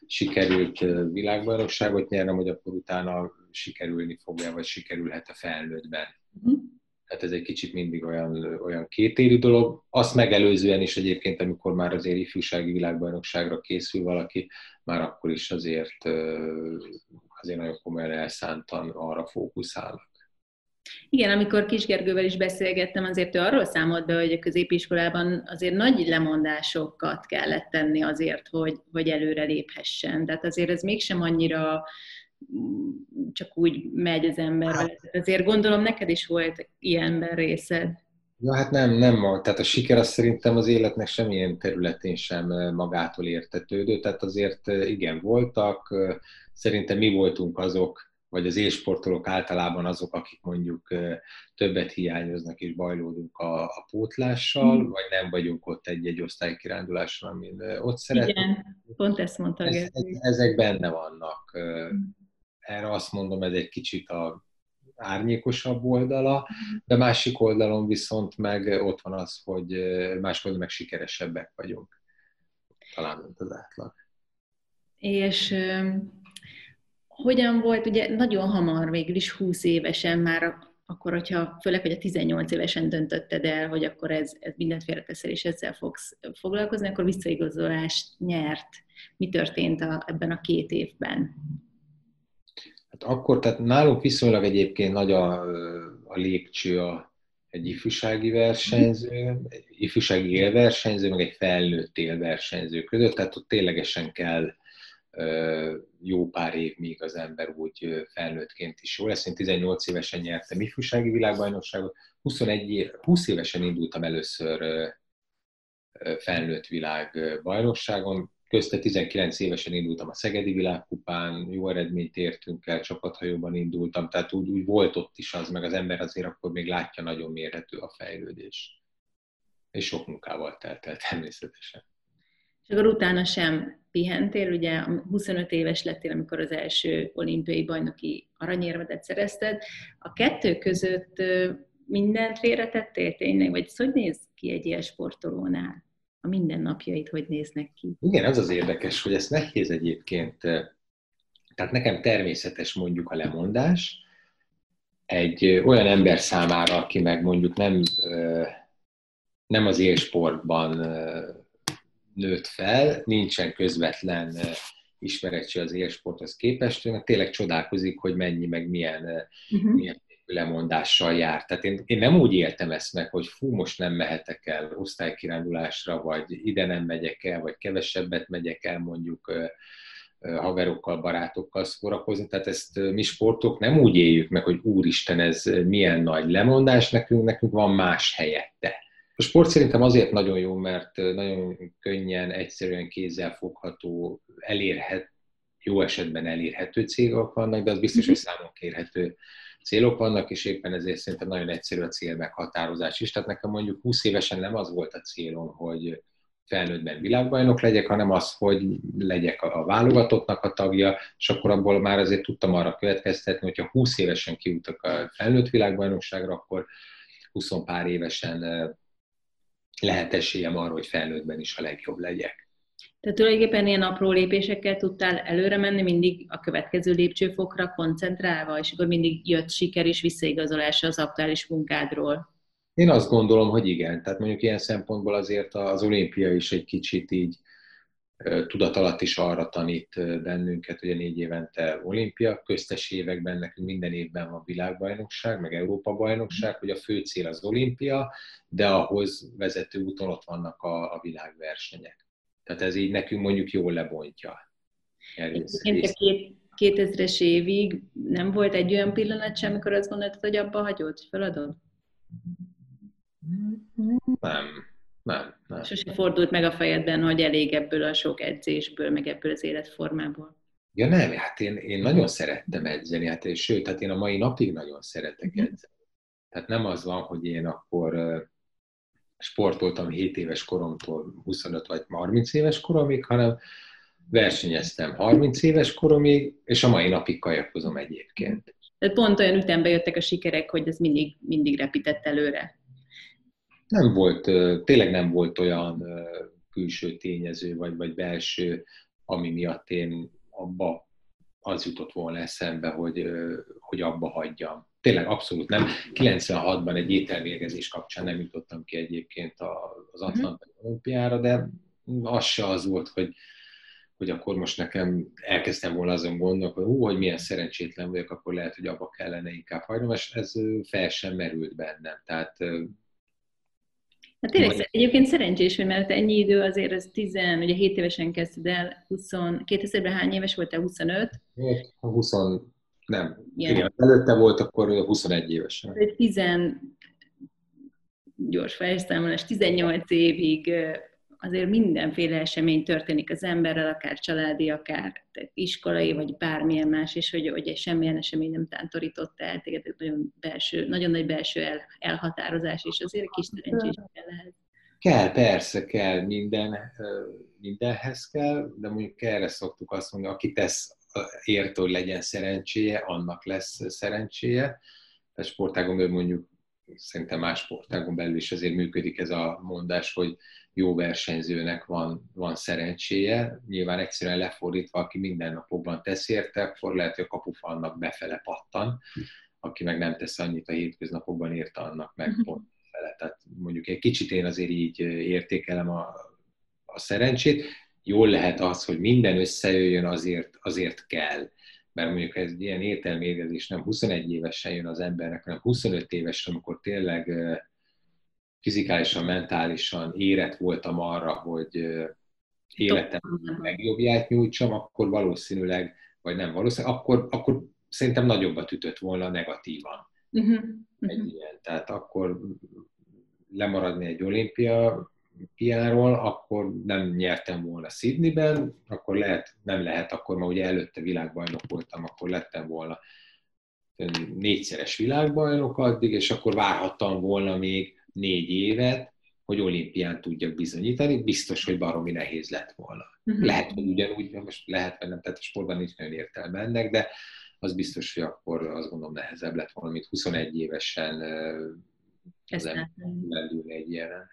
sikerült 0.06 0.78
világbajnokságot 1.12 2.08
nyernem, 2.08 2.36
hogy 2.36 2.48
akkor 2.48 2.72
utána 2.72 3.32
sikerülni 3.50 4.18
fogja, 4.24 4.52
vagy 4.52 4.64
sikerülhet 4.64 5.28
a 5.28 5.34
felnőttben. 5.34 6.04
Uh-huh. 6.42 6.60
Tehát 7.06 7.22
ez 7.22 7.32
egy 7.32 7.42
kicsit 7.42 7.72
mindig 7.72 8.04
olyan, 8.04 8.60
olyan 8.64 8.88
kétélű 8.88 9.38
dolog. 9.38 9.84
Azt 9.90 10.14
megelőzően 10.14 10.80
is 10.80 10.96
egyébként, 10.96 11.40
amikor 11.40 11.74
már 11.74 11.94
azért 11.94 12.16
ifjúsági 12.16 12.72
világbajnokságra 12.72 13.60
készül 13.60 14.02
valaki, 14.02 14.50
már 14.84 15.00
akkor 15.00 15.30
is 15.30 15.50
azért, 15.50 16.04
azért 17.40 17.58
nagyon 17.58 17.78
komolyan 17.82 18.10
elszántan 18.10 18.90
arra 18.90 19.26
fókuszálnak. 19.26 20.10
Igen, 21.08 21.30
amikor 21.30 21.66
Kisgergővel 21.66 22.24
is 22.24 22.36
beszélgettem, 22.36 23.04
azért 23.04 23.34
ő 23.34 23.38
arról 23.38 23.64
számolt 23.64 24.06
be, 24.06 24.14
hogy 24.14 24.32
a 24.32 24.38
középiskolában 24.38 25.42
azért 25.46 25.74
nagy 25.74 26.06
lemondásokat 26.06 27.26
kellett 27.26 27.68
tenni 27.70 28.02
azért, 28.02 28.48
hogy, 28.48 28.74
hogy 28.92 29.08
előre 29.08 29.44
léphessen. 29.44 30.26
Tehát 30.26 30.44
azért 30.44 30.70
ez 30.70 30.82
mégsem 30.82 31.20
annyira 31.20 31.84
mm, 32.56 32.90
csak 33.32 33.48
úgy 33.54 33.90
megy 33.94 34.24
az 34.24 34.38
ember. 34.38 34.74
Hát, 34.74 35.00
azért 35.12 35.44
gondolom 35.44 35.82
neked 35.82 36.08
is 36.08 36.26
volt 36.26 36.68
ilyenben 36.78 37.34
részed. 37.34 37.90
Ja, 38.38 38.54
hát 38.54 38.70
nem, 38.70 38.90
nem. 38.90 39.40
Tehát 39.42 39.58
a 39.58 39.62
siker 39.62 39.98
az 39.98 40.08
szerintem 40.08 40.56
az 40.56 40.66
életnek 40.66 41.06
semmilyen 41.06 41.58
területén 41.58 42.16
sem 42.16 42.46
magától 42.74 43.26
értetődő. 43.26 44.00
Tehát 44.00 44.22
azért 44.22 44.66
igen, 44.66 45.20
voltak. 45.20 45.94
Szerintem 46.52 46.98
mi 46.98 47.12
voltunk 47.12 47.58
azok, 47.58 48.11
vagy 48.32 48.46
az 48.46 48.56
élsportolók 48.56 49.28
általában 49.28 49.86
azok, 49.86 50.14
akik 50.14 50.40
mondjuk 50.42 50.94
többet 51.54 51.92
hiányoznak 51.92 52.60
és 52.60 52.74
bajlódunk 52.74 53.36
a, 53.36 53.64
a 53.64 53.86
pótlással, 53.90 54.78
mm. 54.78 54.88
vagy 54.88 55.04
nem 55.10 55.30
vagyunk 55.30 55.66
ott 55.66 55.86
egy-egy 55.86 56.22
osztálykiránduláson, 56.22 57.30
amin 57.30 57.60
ott 57.80 57.98
szeretnénk. 57.98 58.38
Igen, 58.38 58.82
pont 58.96 59.18
ezt 59.18 59.38
mondta. 59.38 59.64
Ez, 59.64 59.74
ez, 59.74 60.18
ezek 60.20 60.56
benne 60.56 60.90
vannak. 60.90 61.58
Mm. 61.58 62.02
Erre 62.58 62.90
azt 62.90 63.12
mondom, 63.12 63.42
ez 63.42 63.52
egy 63.52 63.68
kicsit 63.68 64.08
a 64.08 64.44
árnyékosabb 64.96 65.84
oldala, 65.84 66.48
de 66.84 66.96
másik 66.96 67.40
oldalon 67.40 67.86
viszont 67.86 68.36
meg 68.36 68.82
ott 68.82 69.00
van 69.00 69.12
az, 69.12 69.42
hogy 69.44 69.66
máskor 70.20 70.52
meg 70.52 70.68
sikeresebbek 70.68 71.52
vagyunk. 71.54 72.00
Talán, 72.94 73.18
mint 73.18 73.40
az 73.40 73.52
átlag. 73.52 73.94
És 74.98 75.54
hogyan 77.22 77.60
volt, 77.60 77.86
ugye 77.86 78.14
nagyon 78.14 78.48
hamar, 78.48 78.90
végül 78.90 79.14
is 79.14 79.30
20 79.30 79.64
évesen 79.64 80.18
már 80.18 80.54
akkor 80.86 81.12
hogyha 81.12 81.58
főleg, 81.62 81.80
hogy 81.80 81.90
a 81.90 81.98
18 81.98 82.52
évesen 82.52 82.88
döntötted 82.88 83.44
el, 83.44 83.68
hogy 83.68 83.84
akkor 83.84 84.10
ez, 84.10 84.32
ez 84.40 84.52
mindent 84.56 84.84
félreteszel, 84.84 85.30
és 85.30 85.44
ezzel 85.44 85.72
fogsz 85.72 86.16
foglalkozni, 86.40 86.88
akkor 86.88 87.04
visszaigazolást 87.04 88.18
nyert. 88.18 88.68
Mi 89.16 89.28
történt 89.28 89.80
a, 89.80 90.04
ebben 90.06 90.30
a 90.30 90.40
két 90.40 90.70
évben? 90.70 91.34
Hát 92.90 93.02
akkor, 93.02 93.38
tehát 93.38 93.58
nálunk 93.58 94.02
viszonylag 94.02 94.44
egyébként 94.44 94.92
nagy 94.92 95.12
a, 95.12 95.40
a 96.04 96.18
lépcső 96.18 96.80
a, 96.80 97.12
egy 97.48 97.66
ifjúsági 97.66 98.30
versenyző, 98.30 99.40
egy 99.48 99.64
ifjúsági 99.68 100.32
élversenyző, 100.32 101.08
meg 101.08 101.20
egy 101.20 101.34
felnőtt 101.38 101.98
élversenyző 101.98 102.82
között, 102.82 103.14
tehát 103.14 103.36
ott 103.36 103.48
ténylegesen 103.48 104.12
kell 104.12 104.54
jó 106.02 106.28
pár 106.28 106.54
év, 106.54 106.76
míg 106.76 107.02
az 107.02 107.14
ember 107.14 107.48
úgy 107.48 108.06
felnőttként 108.12 108.78
is 108.80 108.98
jó 108.98 109.06
lesz. 109.06 109.26
Én 109.26 109.34
18 109.34 109.86
évesen 109.86 110.20
nyertem 110.20 110.60
ifjúsági 110.60 111.10
világbajnokságot, 111.10 111.96
21 112.22 112.70
év, 112.70 112.90
20 113.00 113.28
évesen 113.28 113.62
indultam 113.62 114.02
először 114.02 114.92
felnőtt 116.18 116.66
világbajnokságon, 116.66 118.30
közte 118.48 118.78
19 118.78 119.40
évesen 119.40 119.72
indultam 119.72 120.08
a 120.08 120.14
Szegedi 120.14 120.52
világkupán, 120.52 121.50
jó 121.50 121.68
eredményt 121.68 122.16
értünk 122.16 122.66
el, 122.66 122.80
csapathajóban 122.80 123.54
indultam, 123.54 124.08
tehát 124.08 124.32
úgy, 124.32 124.48
úgy 124.48 124.64
volt 124.64 124.96
ott 124.96 125.18
is 125.18 125.34
az, 125.34 125.50
meg 125.50 125.64
az 125.64 125.72
ember 125.72 126.00
azért 126.00 126.26
akkor 126.26 126.52
még 126.52 126.66
látja, 126.66 127.02
nagyon 127.02 127.32
mérhető 127.32 127.78
a 127.78 127.94
fejlődés. 127.96 128.82
És 129.70 129.86
sok 129.86 130.06
munkával 130.06 130.56
telt 130.56 130.86
el 130.86 130.96
természetesen. 130.96 131.84
Akkor 132.72 132.86
utána 132.86 133.24
sem 133.24 133.80
pihentél, 133.90 134.52
ugye 134.52 134.82
25 135.10 135.52
éves 135.52 135.84
lettél, 135.84 136.10
amikor 136.10 136.40
az 136.40 136.50
első 136.50 137.10
olimpiai 137.14 137.64
bajnoki 137.64 138.28
aranyérmedet 138.36 139.02
szerezted. 139.02 139.62
A 139.98 140.12
kettő 140.12 140.58
között 140.58 141.22
mindent 141.86 142.38
félretettél 142.38 143.14
tényleg, 143.14 143.50
vagy 143.50 143.64
ez 143.66 143.76
hogy 143.76 143.92
néz 143.92 144.20
ki 144.34 144.50
egy 144.50 144.66
ilyen 144.66 144.80
sportolónál? 144.80 145.84
A 146.20 146.28
mindennapjait 146.28 147.08
hogy 147.08 147.26
néznek 147.28 147.72
ki? 147.74 147.96
Igen, 148.00 148.24
az 148.24 148.38
az 148.38 148.50
érdekes, 148.50 149.02
hogy 149.02 149.14
ez 149.14 149.28
nehéz 149.28 149.70
egyébként. 149.70 150.38
Tehát 151.54 151.72
nekem 151.72 152.02
természetes 152.02 152.74
mondjuk 152.74 153.10
a 153.10 153.16
lemondás, 153.16 153.96
egy 155.06 155.62
olyan 155.64 155.86
ember 155.86 156.18
számára, 156.18 156.76
aki 156.76 157.00
meg 157.00 157.22
mondjuk 157.22 157.56
nem, 157.56 157.82
nem 159.46 159.66
az 159.66 159.78
élsportban 159.78 160.86
nőtt 162.14 162.46
fel, 162.46 163.02
nincsen 163.04 163.52
közvetlen 163.52 164.36
ismeretség 164.98 165.62
az 165.62 165.72
élsporthoz 165.72 166.36
képest, 166.36 166.84
mert 166.84 167.04
tényleg 167.04 167.30
csodálkozik, 167.30 167.98
hogy 167.98 168.16
mennyi, 168.16 168.46
meg 168.46 168.68
milyen, 168.68 169.28
uh-huh. 169.50 169.72
milyen 169.72 170.02
lemondással 170.24 171.14
jár. 171.14 171.44
Tehát 171.44 171.64
én, 171.64 171.82
én 171.86 171.98
nem 171.98 172.20
úgy 172.20 172.32
éltem 172.34 172.70
ezt 172.70 172.92
meg, 172.92 173.10
hogy 173.10 173.26
fú, 173.26 173.54
most 173.54 173.78
nem 173.78 173.92
mehetek 173.92 174.46
el 174.46 174.72
osztálykirándulásra, 174.76 176.02
vagy 176.02 176.24
ide 176.46 176.66
nem 176.66 176.84
megyek 176.84 177.24
el, 177.24 177.40
vagy 177.40 177.56
kevesebbet 177.58 178.28
megyek 178.28 178.64
el 178.64 178.78
mondjuk 178.78 179.32
haverokkal, 180.20 181.00
barátokkal 181.00 181.64
szórakozni. 181.64 182.26
Tehát 182.26 182.46
ezt 182.46 182.78
mi 182.78 183.02
sportok 183.02 183.58
nem 183.58 183.78
úgy 183.78 183.96
éljük 183.96 184.28
meg, 184.28 184.42
hogy 184.44 184.60
úristen, 184.62 185.20
ez 185.20 185.44
milyen 185.44 186.00
nagy 186.00 186.30
lemondás, 186.30 186.90
nekünk, 186.90 187.24
nekünk 187.24 187.52
van 187.52 187.70
más 187.70 188.14
helyette. 188.14 188.74
A 189.16 189.22
sport 189.22 189.48
szerintem 189.48 189.82
azért 189.82 190.12
nagyon 190.12 190.38
jó, 190.38 190.54
mert 190.54 190.96
nagyon 190.96 191.72
könnyen, 191.80 192.30
egyszerűen 192.30 192.88
kézzel 192.88 193.34
fogható, 193.34 194.22
elérhet, 194.36 195.12
jó 195.62 195.80
esetben 195.80 196.26
elérhető 196.26 196.82
célok 196.82 197.34
vannak, 197.34 197.64
de 197.64 197.70
az 197.70 197.78
biztos, 197.78 198.06
hogy 198.06 198.16
számon 198.16 198.50
kérhető 198.52 199.16
célok 199.64 199.98
vannak, 199.98 200.30
és 200.30 200.44
éppen 200.44 200.74
ezért 200.74 200.98
szerintem 200.98 201.28
nagyon 201.28 201.48
egyszerű 201.48 201.80
a 201.80 201.88
cél 201.88 202.16
meghatározás 202.16 203.00
is. 203.00 203.12
Tehát 203.12 203.28
nekem 203.28 203.50
mondjuk 203.50 203.80
20 203.82 204.04
évesen 204.04 204.38
nem 204.38 204.54
az 204.54 204.70
volt 204.74 204.94
a 204.94 205.00
célom, 205.00 205.54
hogy 205.56 206.02
felnőttben 206.46 207.00
világbajnok 207.00 207.60
legyek, 207.60 207.86
hanem 207.86 208.10
az, 208.10 208.32
hogy 208.32 208.62
legyek 208.98 209.42
a 209.42 209.64
válogatottnak 209.64 210.42
a 210.42 210.52
tagja, 210.52 210.98
és 211.16 211.28
akkor 211.28 211.50
abból 211.50 211.80
már 211.80 211.98
azért 211.98 212.22
tudtam 212.22 212.54
arra 212.54 212.74
következtetni, 212.74 213.46
hogyha 213.46 213.68
20 213.70 213.98
évesen 213.98 214.36
kiutak 214.36 214.82
a 214.82 215.10
felnőtt 215.14 215.48
világbajnokságra, 215.48 216.32
akkor 216.32 216.66
20 217.32 217.50
pár 217.64 217.86
évesen 217.86 218.40
lehet 219.82 220.14
esélyem 220.14 220.56
arra, 220.56 220.72
hogy 220.72 220.86
felnőttben 220.86 221.40
is 221.40 221.56
a 221.56 221.62
legjobb 221.62 221.98
legyek. 221.98 222.48
Tehát 223.00 223.18
tulajdonképpen 223.18 223.66
ilyen 223.66 223.82
apró 223.82 224.10
lépésekkel 224.10 224.76
tudtál 224.76 225.18
előre 225.18 225.56
menni, 225.56 225.82
mindig 225.82 226.26
a 226.28 226.40
következő 226.40 226.92
lépcsőfokra 226.92 227.72
koncentrálva, 227.74 228.58
és 228.58 228.72
akkor 228.72 228.86
mindig 228.86 229.28
jött 229.28 229.50
siker 229.50 229.86
és 229.86 230.00
visszaigazolása 230.00 230.86
az 230.86 230.98
aktuális 230.98 231.46
munkádról. 231.46 232.30
Én 232.74 232.90
azt 232.90 233.08
gondolom, 233.08 233.48
hogy 233.48 233.68
igen. 233.68 234.02
Tehát 234.02 234.18
mondjuk 234.18 234.42
ilyen 234.42 234.58
szempontból 234.58 235.14
azért 235.14 235.54
az 235.54 235.82
olimpia 235.82 236.34
is 236.34 236.52
egy 236.52 236.64
kicsit 236.64 237.10
így 237.10 237.36
tudat 238.46 239.00
is 239.00 239.18
arra 239.18 239.48
tanít 239.48 240.22
bennünket, 240.22 240.80
hogy 240.80 240.90
a 240.90 240.94
négy 240.94 241.18
évente 241.18 241.80
olimpia, 241.84 242.42
köztes 242.42 242.90
években 242.90 243.38
nekünk 243.38 243.66
minden 243.66 243.92
évben 243.92 244.30
van 244.30 244.42
világbajnokság, 244.44 245.40
meg 245.40 245.54
Európa 245.54 245.92
bajnokság, 245.92 246.58
hogy 246.58 246.70
a 246.70 246.76
fő 246.76 247.00
cél 247.00 247.26
az 247.26 247.44
olimpia, 247.44 248.12
de 248.48 248.68
ahhoz 248.68 249.32
vezető 249.36 249.82
úton 249.82 250.08
ott 250.08 250.24
vannak 250.24 250.62
a, 250.62 250.94
a 250.94 250.98
világversenyek. 251.02 252.06
Tehát 252.44 252.62
ez 252.62 252.74
így 252.74 252.90
nekünk 252.90 253.22
mondjuk 253.22 253.50
jól 253.50 253.72
lebontja. 253.72 254.38
Egyébként 255.16 255.84
a 255.84 255.92
két, 255.92 256.36
2000-es 256.56 257.20
évig 257.20 257.82
nem 257.92 258.30
volt 258.30 258.54
egy 258.54 258.72
olyan 258.72 258.92
pillanat 258.92 259.36
sem, 259.36 259.50
amikor 259.50 259.72
azt 259.72 259.88
gondoltad, 259.88 260.20
hogy 260.20 260.36
abba 260.36 260.62
hagyod, 260.62 260.98
feladod? 261.10 261.54
Nem, 264.20 264.71
nem, 265.02 265.34
nem. 265.46 265.62
Sose 265.62 265.92
fordult 265.92 266.30
meg 266.30 266.44
a 266.44 266.52
fejedben, 266.52 267.02
hogy 267.02 267.20
elég 267.20 267.52
ebből 267.52 267.82
a 267.82 267.94
sok 267.94 268.20
edzésből, 268.20 268.90
meg 268.90 269.06
ebből 269.06 269.32
az 269.32 269.44
életformából? 269.44 270.36
Ja 270.74 270.88
nem, 270.88 271.12
hát 271.12 271.40
én, 271.40 271.56
én 271.56 271.82
nagyon 271.82 272.08
szerettem 272.08 272.66
edzeni, 272.66 273.06
hát 273.06 273.24
és 273.24 273.42
sőt, 273.42 273.66
hát 273.66 273.80
én 273.80 273.90
a 273.90 273.96
mai 273.96 274.16
napig 274.16 274.52
nagyon 274.52 274.80
szeretek 274.80 275.32
mhm. 275.34 275.44
edzeni. 275.44 275.72
Tehát 276.28 276.48
nem 276.48 276.66
az 276.66 276.84
van, 276.84 277.02
hogy 277.02 277.24
én 277.24 277.46
akkor 277.46 277.94
sportoltam 279.18 279.88
7 279.88 280.16
éves 280.16 280.44
koromtól 280.44 281.14
25 281.24 281.66
vagy 281.66 281.84
30 281.88 282.34
éves 282.34 282.60
koromig, 282.60 283.04
hanem 283.04 283.38
versenyeztem 284.10 284.94
30 284.94 285.42
éves 285.42 285.74
koromig, 285.74 286.34
és 286.44 286.64
a 286.64 286.68
mai 286.68 286.88
napig 286.88 287.18
kajakozom 287.18 287.76
egyébként. 287.76 288.54
Tehát 288.78 288.94
pont 288.94 289.18
olyan 289.18 289.36
ütembe 289.36 289.68
jöttek 289.68 289.96
a 289.96 290.00
sikerek, 290.00 290.50
hogy 290.50 290.68
ez 290.68 290.78
mindig, 290.78 291.16
mindig 291.20 291.58
repített 291.58 292.04
előre 292.04 292.58
nem 293.72 293.92
volt, 293.92 294.22
tényleg 294.64 294.90
nem 294.90 295.10
volt 295.10 295.38
olyan 295.38 295.84
külső 296.50 296.96
tényező, 296.96 297.56
vagy, 297.56 297.76
vagy 297.76 297.94
belső, 297.94 298.64
ami 299.04 299.30
miatt 299.30 299.70
én 299.70 300.10
abba 300.30 300.88
az 301.40 301.66
jutott 301.66 301.92
volna 301.92 302.18
eszembe, 302.18 302.68
hogy, 302.68 303.10
hogy 303.58 303.80
abba 303.80 304.08
hagyjam. 304.08 304.66
Tényleg 304.80 305.06
abszolút 305.06 305.48
nem. 305.48 305.66
96-ban 305.92 306.76
egy 306.76 306.90
ételvégezés 306.90 307.68
kapcsán 307.68 308.04
nem 308.04 308.20
jutottam 308.20 308.64
ki 308.64 308.76
egyébként 308.76 309.34
az 309.90 310.00
mhm. 310.00 310.10
Atlantai 310.10 310.52
olimpiára, 310.62 311.20
de 311.20 311.48
az 312.02 312.24
se 312.24 312.46
az 312.46 312.66
volt, 312.66 312.88
hogy, 312.88 313.14
hogy 313.96 314.10
akkor 314.10 314.36
most 314.36 314.58
nekem 314.58 315.12
elkezdtem 315.14 315.74
volna 315.74 315.92
azon 315.92 316.18
gondolni, 316.18 316.54
hogy 316.54 316.64
hú, 316.64 316.84
hogy 316.84 316.98
milyen 316.98 317.18
szerencsétlen 317.18 317.90
vagyok, 317.90 318.10
akkor 318.10 318.34
lehet, 318.34 318.54
hogy 318.54 318.66
abba 318.66 318.88
kellene 318.88 319.30
inkább 319.30 319.62
hagynom, 319.62 319.90
és 319.90 320.10
ez 320.10 320.32
fel 320.68 320.88
sem 320.88 321.14
merült 321.14 321.56
bennem. 321.56 322.02
Tehát 322.04 322.36
Hát 324.22 324.30
tényleg, 324.30 324.68
egyébként 324.70 325.06
szerencsés, 325.06 325.56
hogy 325.56 325.66
mert 325.66 325.90
ennyi 325.90 326.18
idő 326.18 326.40
azért 326.40 326.72
az 326.72 326.90
10, 326.92 327.14
ugye 327.40 327.54
7 327.54 327.76
évesen 327.76 328.12
kezdted 328.12 328.46
el, 328.46 328.84
20, 328.88 329.08
2000-ben 329.12 329.92
hány 329.92 330.12
éves 330.12 330.34
voltál, 330.34 330.60
25? 330.60 331.10
20, 331.80 332.12
nem. 332.86 333.24
Igen. 333.36 333.54
Igen, 333.54 333.72
előtte 333.76 334.14
volt 334.14 334.40
akkor 334.40 334.84
21 334.84 335.32
évesen. 335.32 335.94
10, 335.96 336.20
gyors 338.16 338.54
fejszámolás, 338.54 339.24
18 339.24 339.90
évig 339.90 340.52
azért 341.24 341.48
mindenféle 341.48 342.20
esemény 342.20 342.64
történik 342.64 343.10
az 343.10 343.22
emberrel, 343.22 343.68
akár 343.68 343.98
családi, 343.98 344.50
akár 344.50 345.04
iskolai, 345.34 345.92
vagy 345.92 346.16
bármilyen 346.16 346.68
más, 346.68 346.94
és 346.94 347.10
hogy, 347.10 347.28
hogy 347.28 347.56
semmilyen 347.56 347.96
esemény 347.96 348.30
nem 348.30 348.48
tántorított 348.48 349.12
el 349.16 349.40
téged, 349.40 349.74
nagyon, 349.78 350.14
belső, 350.20 350.68
nagyon 350.68 350.90
nagy 350.90 351.06
belső 351.06 351.44
el, 351.44 351.60
elhatározás, 351.78 352.64
és 352.64 352.80
azért 352.80 353.10
kis 353.10 353.26
szerencsés 353.26 353.74
kell 353.92 354.04
lehet. 354.06 354.34
Kell, 354.78 355.12
persze 355.12 355.64
kell, 355.64 356.00
minden, 356.00 356.58
mindenhez 357.40 358.06
kell, 358.06 358.52
de 358.56 358.68
mondjuk 358.68 359.02
erre 359.02 359.28
szoktuk 359.28 359.72
azt 359.72 359.92
mondani, 359.92 360.14
aki 360.14 360.32
tesz 360.32 360.76
érte, 361.24 361.60
hogy 361.60 361.70
legyen 361.70 362.00
szerencséje, 362.00 362.78
annak 362.78 363.26
lesz 363.26 363.60
szerencséje. 363.66 364.58
A 365.14 365.22
sportágon 365.22 365.90
mondjuk 365.90 366.28
szerintem 366.74 367.18
más 367.18 367.40
sportágon 367.40 367.94
belül 367.94 368.16
is 368.16 368.32
azért 368.32 368.54
működik 368.54 368.98
ez 368.98 369.10
a 369.10 369.40
mondás, 369.42 369.92
hogy 369.92 370.16
jó 370.54 370.74
versenyzőnek 370.74 371.64
van, 371.64 372.10
van 372.14 372.34
szerencséje. 372.34 373.40
Nyilván 373.46 373.78
egyszerűen 373.78 374.18
lefordítva, 374.18 374.78
aki 374.78 374.98
minden 374.98 375.32
napokban 375.32 375.82
tesz 375.82 376.08
érte, 376.08 376.42
akkor 376.42 376.74
lehet, 376.74 376.94
hogy 376.94 377.04
a 377.04 377.16
kapufalnak 377.16 377.78
befele 377.78 378.20
pattan. 378.24 378.78
aki 379.44 379.64
meg 379.64 379.78
nem 379.78 379.96
tesz 379.96 380.18
annyit 380.18 380.48
a 380.48 380.52
hétköznapokban, 380.52 381.34
érte 381.34 381.60
annak 381.60 381.92
meg 381.96 382.08
uh-huh. 382.08 382.24
pont 382.24 382.48
fele. 382.70 382.94
Tehát 382.98 383.18
mondjuk 383.38 383.68
egy 383.68 383.78
kicsit 383.78 384.10
én 384.10 384.24
azért 384.24 384.50
így 384.50 384.80
értékelem 384.80 385.70
a, 385.70 385.86
a 386.64 386.78
szerencsét. 386.78 387.44
Jól 387.82 388.08
lehet 388.08 388.40
az, 388.40 388.64
hogy 388.64 388.80
minden 388.80 389.18
összejöjjön, 389.18 389.84
azért, 389.84 390.30
azért 390.40 390.86
kell. 390.86 391.30
Mert 391.72 391.88
mondjuk 391.88 392.16
ez 392.16 392.40
ilyen 392.40 392.62
értelmérgezés 392.62 393.48
nem 393.48 393.62
21 393.62 394.12
évesen 394.12 394.52
jön 394.52 394.66
az 394.66 394.80
embernek, 394.80 395.24
hanem 395.24 395.40
25 395.40 395.92
évesen, 395.92 396.32
amikor 396.32 396.60
tényleg 396.60 397.12
fizikálisan, 398.42 399.04
mentálisan 399.04 399.92
érett 399.96 400.36
voltam 400.36 400.80
arra, 400.80 401.12
hogy 401.12 401.56
életem 402.54 403.00
legjobbját 403.40 404.08
nyújtsam, 404.08 404.52
akkor 404.52 404.88
valószínűleg, 404.88 405.74
vagy 406.02 406.16
nem 406.16 406.32
valószínűleg, 406.32 406.76
akkor, 406.76 407.08
akkor 407.10 407.42
szerintem 407.68 408.06
nagyobbat 408.06 408.52
ütött 408.52 408.78
volna 408.78 409.08
negatívan. 409.08 409.86
Uh-huh. 410.10 410.44
Egy 410.80 411.06
ilyen. 411.14 411.38
Tehát 411.42 411.70
akkor 411.70 412.20
lemaradni 413.34 413.86
egy 413.86 414.02
olimpia 414.02 414.90
piáról, 415.34 415.94
akkor 415.94 416.52
nem 416.64 416.88
nyertem 416.88 417.42
volna 417.42 417.68
Sydneyben, 417.68 418.62
akkor 418.68 418.96
lehet, 418.96 419.34
nem 419.42 419.62
lehet, 419.62 419.92
akkor 419.92 420.16
ma 420.16 420.26
ugye 420.26 420.44
előtte 420.44 420.80
világbajnok 420.80 421.40
voltam, 421.48 421.84
akkor 421.84 422.08
lettem 422.08 422.46
volna 422.48 422.78
négyszeres 424.14 424.76
világbajnok 424.76 425.58
addig, 425.58 425.92
és 425.92 426.10
akkor 426.10 426.34
várhattam 426.34 427.00
volna 427.00 427.36
még 427.36 427.81
négy 427.92 428.28
évet, 428.30 428.92
hogy 429.24 429.40
olimpián 429.40 430.00
tudjak 430.00 430.34
bizonyítani, 430.34 431.02
biztos, 431.02 431.44
hogy 431.44 431.58
baromi 431.58 431.92
nehéz 431.92 432.30
lett 432.30 432.52
volna. 432.56 432.84
Uh-huh. 433.04 433.24
Lehet, 433.24 433.52
hogy 433.52 433.66
ugyanúgy, 433.66 434.10
most 434.10 434.48
lehet, 434.48 434.76
hogy 434.78 434.88
nem, 434.88 435.00
tehát 435.00 435.18
a 435.18 435.22
sportban 435.22 435.56
nincs 435.56 435.76
nagyon 435.76 435.92
értelme 435.92 436.40
ennek, 436.40 436.70
de 436.70 436.88
az 437.38 437.54
biztos, 437.54 437.94
hogy 437.94 438.02
akkor 438.02 438.46
azt 438.46 438.68
gondolom 438.68 438.94
nehezebb 438.94 439.34
lett 439.34 439.50
volna, 439.50 439.72
mint 439.72 439.86
21 439.86 440.38
évesen 440.38 440.98
lendülni 443.08 443.54
egy 443.54 443.70
ilyenen. 443.70 444.08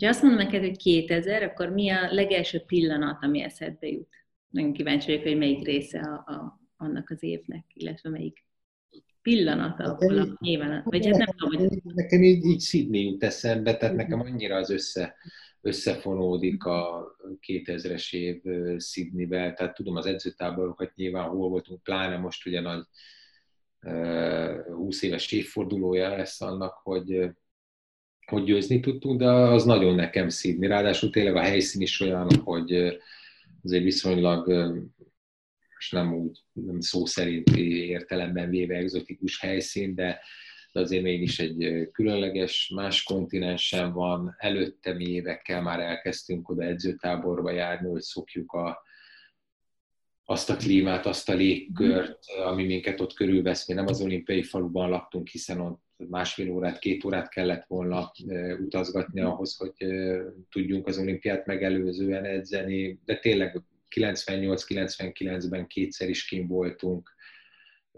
Ha 0.00 0.08
azt 0.08 0.22
mondom 0.22 0.44
neked, 0.44 0.60
hogy 0.60 0.76
2000, 0.76 1.42
akkor 1.42 1.68
mi 1.70 1.90
a 1.90 2.12
legelső 2.12 2.58
pillanat, 2.58 3.22
ami 3.22 3.42
eszedbe 3.42 3.86
jut? 3.86 4.14
Nagyon 4.48 4.72
kíváncsi 4.72 5.06
vagyok, 5.06 5.22
hogy 5.22 5.38
melyik 5.38 5.64
része 5.64 6.00
a, 6.00 6.32
a, 6.32 6.60
annak 6.76 7.10
az 7.10 7.22
évnek, 7.22 7.64
illetve 7.72 8.10
melyik 8.10 8.44
pillanata, 9.28 9.82
hát 9.82 10.02
ahol 10.02 10.18
a 10.18 10.36
nyilván, 10.40 10.82
vagy 10.84 11.06
hát 11.06 11.16
nem 11.16 11.26
tudom, 11.36 11.68
hogy... 11.68 11.82
Nekem 11.94 12.22
így, 12.22 12.44
így 12.44 12.60
Sydney 12.60 13.04
jut 13.04 13.24
eszembe, 13.24 13.76
tehát 13.76 13.96
nekem 13.96 14.20
annyira 14.20 14.56
az 14.56 14.70
össze, 14.70 15.16
összefonódik 15.60 16.64
a 16.64 17.06
2000-es 17.46 18.14
év 18.14 18.42
Sydneyvel, 18.80 19.54
tehát 19.54 19.74
tudom 19.74 19.96
az 19.96 20.06
edzőtáborokat 20.06 20.94
nyilván 20.94 21.28
hol 21.28 21.48
voltunk, 21.48 21.82
pláne 21.82 22.16
most 22.16 22.46
ugye 22.46 22.60
nagy 22.60 22.84
20 24.66 25.02
éves 25.02 25.32
évfordulója 25.32 26.16
lesz 26.16 26.40
annak, 26.40 26.80
hogy 26.82 27.30
hogy 28.26 28.44
győzni 28.44 28.80
tudtunk, 28.80 29.18
de 29.18 29.30
az 29.30 29.64
nagyon 29.64 29.94
nekem 29.94 30.28
szívni. 30.28 30.66
Ráadásul 30.66 31.10
tényleg 31.10 31.36
a 31.36 31.40
helyszín 31.40 31.82
is 31.82 32.00
olyan, 32.00 32.28
hogy 32.44 32.72
azért 33.64 33.82
viszonylag 33.82 34.72
és 35.78 35.90
nem 35.90 36.14
úgy 36.14 36.42
nem 36.52 36.80
szó 36.80 37.06
szerinti 37.06 37.86
értelemben 37.86 38.50
véve 38.50 38.76
egzotikus 38.76 39.40
helyszín, 39.40 39.94
de, 39.94 40.20
de 40.72 40.80
azért 40.80 41.02
mégis 41.02 41.38
egy 41.38 41.88
különleges, 41.92 42.72
más 42.74 43.02
kontinensen 43.02 43.92
van. 43.92 44.34
Előtte 44.38 44.92
mi 44.92 45.04
évekkel 45.04 45.62
már 45.62 45.80
elkezdtünk 45.80 46.48
oda 46.48 46.62
edzőtáborba 46.62 47.50
járni, 47.50 47.88
hogy 47.88 48.00
szokjuk 48.00 48.52
a, 48.52 48.82
azt 50.24 50.50
a 50.50 50.56
klímát, 50.56 51.06
azt 51.06 51.28
a 51.28 51.34
légkört, 51.34 52.18
ami 52.44 52.64
minket 52.64 53.00
ott 53.00 53.12
körülvesz. 53.12 53.68
Mi 53.68 53.74
nem 53.74 53.86
az 53.86 54.00
olimpiai 54.00 54.42
faluban 54.42 54.88
laktunk, 54.88 55.28
hiszen 55.28 55.60
ott 55.60 55.82
másfél 55.96 56.50
órát, 56.50 56.78
két 56.78 57.04
órát 57.04 57.28
kellett 57.28 57.64
volna 57.66 58.12
utazgatni 58.60 59.20
ahhoz, 59.20 59.56
hogy 59.56 59.88
tudjunk 60.50 60.86
az 60.86 60.98
olimpiát 60.98 61.46
megelőzően 61.46 62.24
edzeni, 62.24 63.00
de 63.04 63.18
tényleg 63.18 63.62
98-99-ben 63.90 65.66
kétszer 65.66 66.08
is 66.08 66.24
kim 66.24 66.46
voltunk, 66.46 67.16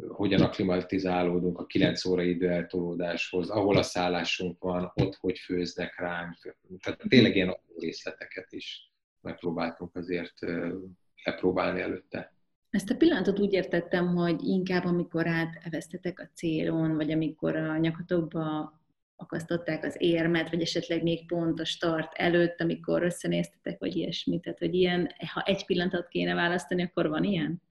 hogyan 0.08 0.40
aklimatizálódunk 0.40 1.58
a 1.58 1.66
9 1.66 2.04
óra 2.04 2.22
időeltolódáshoz, 2.22 3.50
ahol 3.50 3.76
a 3.76 3.82
szállásunk 3.82 4.62
van, 4.62 4.92
ott 4.94 5.14
hogy 5.14 5.38
főznek 5.38 5.98
ránk. 5.98 6.56
Tehát 6.82 7.00
tényleg 7.08 7.36
ilyen 7.36 7.56
részleteket 7.78 8.52
is 8.52 8.92
megpróbáltunk 9.20 9.96
azért 9.96 10.34
lepróbálni 11.24 11.80
előtte. 11.80 12.34
Ezt 12.70 12.90
a 12.90 12.96
pillanatot 12.96 13.38
úgy 13.38 13.52
értettem, 13.52 14.06
hogy 14.06 14.42
inkább 14.42 14.84
amikor 14.84 15.26
átevesztetek 15.26 16.20
a 16.20 16.30
célon, 16.34 16.96
vagy 16.96 17.10
amikor 17.10 17.56
a 17.56 17.76
nyakatokba 17.76 18.79
akasztották 19.20 19.84
az 19.84 19.94
érmet, 19.98 20.50
vagy 20.50 20.60
esetleg 20.60 21.02
még 21.02 21.26
pont 21.26 21.60
a 21.60 21.64
start 21.64 22.12
előtt, 22.14 22.60
amikor 22.60 23.02
összenéztetek, 23.02 23.78
vagy 23.78 23.96
ilyesmi. 23.96 24.40
Tehát, 24.40 24.58
hogy 24.58 24.74
ilyen, 24.74 25.14
ha 25.32 25.42
egy 25.42 25.66
pillanatot 25.66 26.08
kéne 26.08 26.34
választani, 26.34 26.82
akkor 26.82 27.08
van 27.08 27.24
ilyen? 27.24 27.62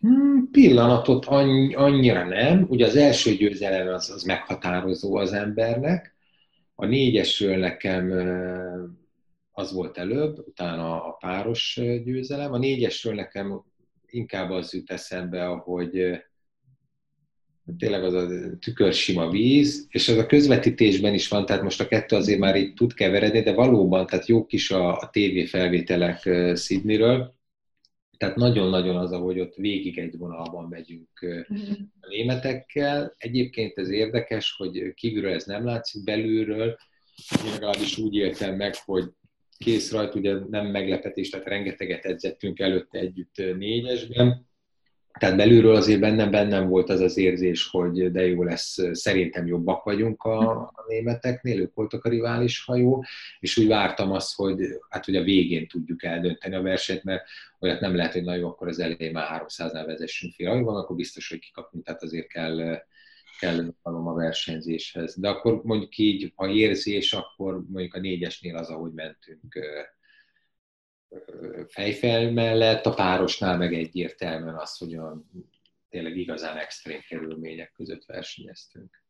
Hmm, 0.00 0.50
pillanatot 0.50 1.24
annyi, 1.24 1.74
annyira 1.74 2.24
nem. 2.24 2.66
Ugye 2.68 2.86
az 2.86 2.96
első 2.96 3.34
győzelem 3.34 3.88
az, 3.94 4.10
az 4.10 4.22
meghatározó 4.22 5.16
az 5.16 5.32
embernek. 5.32 6.14
A 6.74 6.86
négyesről 6.86 7.56
nekem 7.56 8.10
az 9.50 9.72
volt 9.72 9.98
előbb, 9.98 10.38
utána 10.38 11.04
a 11.04 11.10
páros 11.10 11.80
győzelem. 12.04 12.52
A 12.52 12.58
négyesről 12.58 13.14
nekem 13.14 13.62
inkább 14.06 14.50
az 14.50 14.74
jut 14.74 14.90
eszembe, 14.90 15.48
ahogy 15.48 16.22
tényleg 17.78 18.04
az 18.04 18.14
a 18.14 18.28
tükör 18.60 18.92
sima 18.92 19.30
víz, 19.30 19.86
és 19.90 20.08
az 20.08 20.16
a 20.16 20.26
közvetítésben 20.26 21.14
is 21.14 21.28
van, 21.28 21.46
tehát 21.46 21.62
most 21.62 21.80
a 21.80 21.88
kettő 21.88 22.16
azért 22.16 22.38
már 22.38 22.56
így 22.56 22.74
tud 22.74 22.94
keveredni, 22.94 23.40
de 23.40 23.52
valóban, 23.52 24.06
tehát 24.06 24.26
jó 24.26 24.46
kis 24.46 24.70
a, 24.70 24.98
a 24.98 25.10
TV 25.12 25.48
felvételek 25.48 26.30
Sydneyről, 26.56 27.36
tehát 28.18 28.36
nagyon-nagyon 28.36 28.96
az, 28.96 29.12
ahogy 29.12 29.40
ott 29.40 29.54
végig 29.54 29.98
egy 29.98 30.16
vonalban 30.16 30.68
megyünk 30.68 31.08
a 32.00 32.06
németekkel. 32.08 33.14
Egyébként 33.18 33.78
ez 33.78 33.90
érdekes, 33.90 34.54
hogy 34.56 34.94
kívülről 34.94 35.32
ez 35.32 35.44
nem 35.44 35.64
látszik, 35.64 36.04
belülről. 36.04 36.76
Én 37.44 37.52
legalábbis 37.52 37.98
úgy 37.98 38.14
éltem 38.14 38.56
meg, 38.56 38.74
hogy 38.84 39.04
kész 39.58 39.92
rajt, 39.92 40.14
ugye 40.14 40.34
nem 40.50 40.66
meglepetés, 40.66 41.28
tehát 41.28 41.46
rengeteget 41.46 42.04
edzettünk 42.04 42.58
előtte 42.58 42.98
együtt 42.98 43.36
négyesben, 43.56 44.47
tehát 45.18 45.36
belülről 45.36 45.74
azért 45.74 46.00
bennem, 46.00 46.30
bennem 46.30 46.68
volt 46.68 46.90
az 46.90 47.00
az 47.00 47.16
érzés, 47.16 47.68
hogy 47.68 48.10
de 48.12 48.26
jó 48.26 48.42
lesz, 48.42 48.78
szerintem 48.92 49.46
jobbak 49.46 49.84
vagyunk 49.84 50.22
a, 50.22 50.50
a 50.60 50.84
németeknél, 50.88 51.60
ők 51.60 51.74
voltak 51.74 52.04
a 52.04 52.08
rivális 52.08 52.64
hajó, 52.64 53.04
és 53.40 53.56
úgy 53.56 53.66
vártam 53.66 54.12
azt, 54.12 54.34
hogy 54.34 54.60
hát 54.88 55.04
hogy 55.04 55.16
a 55.16 55.22
végén 55.22 55.66
tudjuk 55.68 56.04
eldönteni 56.04 56.54
a 56.54 56.62
versenyt, 56.62 57.04
mert 57.04 57.24
olyat 57.60 57.80
nem 57.80 57.96
lehet, 57.96 58.12
hogy 58.12 58.24
na 58.24 58.34
jó, 58.34 58.48
akkor 58.48 58.68
az 58.68 58.78
elején 58.78 59.12
már 59.12 59.44
300-nál 59.46 59.82
vezessünk 59.86 60.34
fél 60.34 60.48
hajóban, 60.48 60.76
akkor 60.76 60.96
biztos, 60.96 61.28
hogy 61.28 61.38
kikapunk, 61.38 61.84
tehát 61.84 62.02
azért 62.02 62.26
kell, 62.26 62.82
kell 63.40 63.74
a 63.82 64.14
versenyzéshez. 64.14 65.14
De 65.18 65.28
akkor 65.28 65.60
mondjuk 65.62 65.98
így, 65.98 66.32
ha 66.34 66.48
érzés, 66.48 67.12
akkor 67.12 67.62
mondjuk 67.68 67.94
a 67.94 68.00
négyesnél 68.00 68.56
az, 68.56 68.68
ahogy 68.68 68.92
mentünk 68.92 69.58
fejfel 71.68 72.30
mellett, 72.30 72.86
a 72.86 72.94
párosnál 72.94 73.56
meg 73.56 73.74
egyértelműen 73.74 74.56
az, 74.56 74.76
hogy 74.76 74.94
a 74.94 75.22
tényleg 75.88 76.16
igazán 76.16 76.56
extrém 76.56 77.00
körülmények 77.08 77.72
között 77.72 78.04
versenyeztünk. 78.04 79.02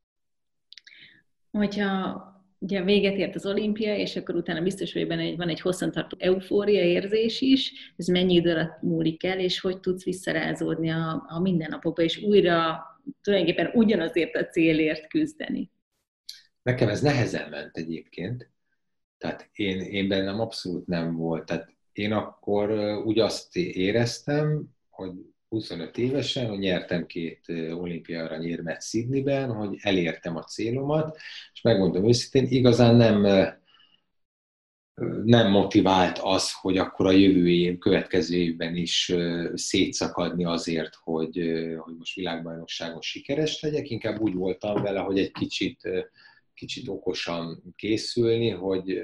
Hogyha 1.50 2.22
ugye 2.58 2.82
véget 2.82 3.16
ért 3.16 3.34
az 3.34 3.46
olimpia, 3.46 3.96
és 3.96 4.16
akkor 4.16 4.34
utána 4.34 4.62
biztos 4.62 4.92
hogy 4.92 5.06
benne, 5.06 5.36
van 5.36 5.48
egy 5.48 5.60
hosszantartó 5.60 6.16
eufória 6.20 6.82
érzés 6.82 7.40
is, 7.40 7.92
ez 7.96 8.06
mennyi 8.06 8.34
idő 8.34 8.50
alatt 8.50 8.82
múlik 8.82 9.24
el, 9.24 9.40
és 9.40 9.60
hogy 9.60 9.80
tudsz 9.80 10.04
visszarázódni 10.04 10.90
a, 10.90 11.24
a 11.28 11.40
mindennapokba, 11.40 12.02
és 12.02 12.22
újra 12.22 12.82
tulajdonképpen 13.22 13.70
ugyanazért 13.74 14.36
a 14.36 14.46
célért 14.46 15.08
küzdeni? 15.08 15.70
Nekem 16.62 16.88
ez 16.88 17.00
nehezen 17.00 17.48
ment 17.48 17.76
egyébként. 17.76 18.50
Tehát 19.18 19.50
én, 19.52 19.80
én 19.80 20.08
bennem 20.08 20.40
abszolút 20.40 20.86
nem 20.86 21.16
volt. 21.16 21.46
Tehát 21.46 21.76
én 21.98 22.12
akkor 22.12 22.70
úgy 23.04 23.18
azt 23.18 23.56
éreztem, 23.56 24.64
hogy 24.90 25.12
25 25.48 25.98
évesen, 25.98 26.48
hogy 26.48 26.58
nyertem 26.58 27.06
két 27.06 27.48
olimpia 27.70 28.24
aranyérmet 28.24 28.82
Sydneyben, 28.82 29.52
hogy 29.52 29.76
elértem 29.80 30.36
a 30.36 30.42
célomat, 30.42 31.16
és 31.52 31.60
megmondom 31.62 32.08
őszintén, 32.08 32.58
igazán 32.58 32.96
nem, 32.96 33.20
nem 35.24 35.50
motivált 35.50 36.18
az, 36.18 36.52
hogy 36.52 36.78
akkor 36.78 37.06
a 37.06 37.10
jövő 37.10 37.48
év, 37.48 37.78
következő 37.78 38.36
évben 38.36 38.76
is 38.76 39.14
szétszakadni 39.54 40.44
azért, 40.44 40.94
hogy, 40.94 41.36
hogy 41.78 41.96
most 41.96 42.14
világbajnokságon 42.14 43.00
sikeres 43.00 43.60
legyek. 43.60 43.90
Inkább 43.90 44.20
úgy 44.20 44.34
voltam 44.34 44.82
vele, 44.82 45.00
hogy 45.00 45.18
egy 45.18 45.32
kicsit, 45.32 45.88
kicsit 46.54 46.88
okosan 46.88 47.74
készülni, 47.76 48.50
hogy 48.50 49.02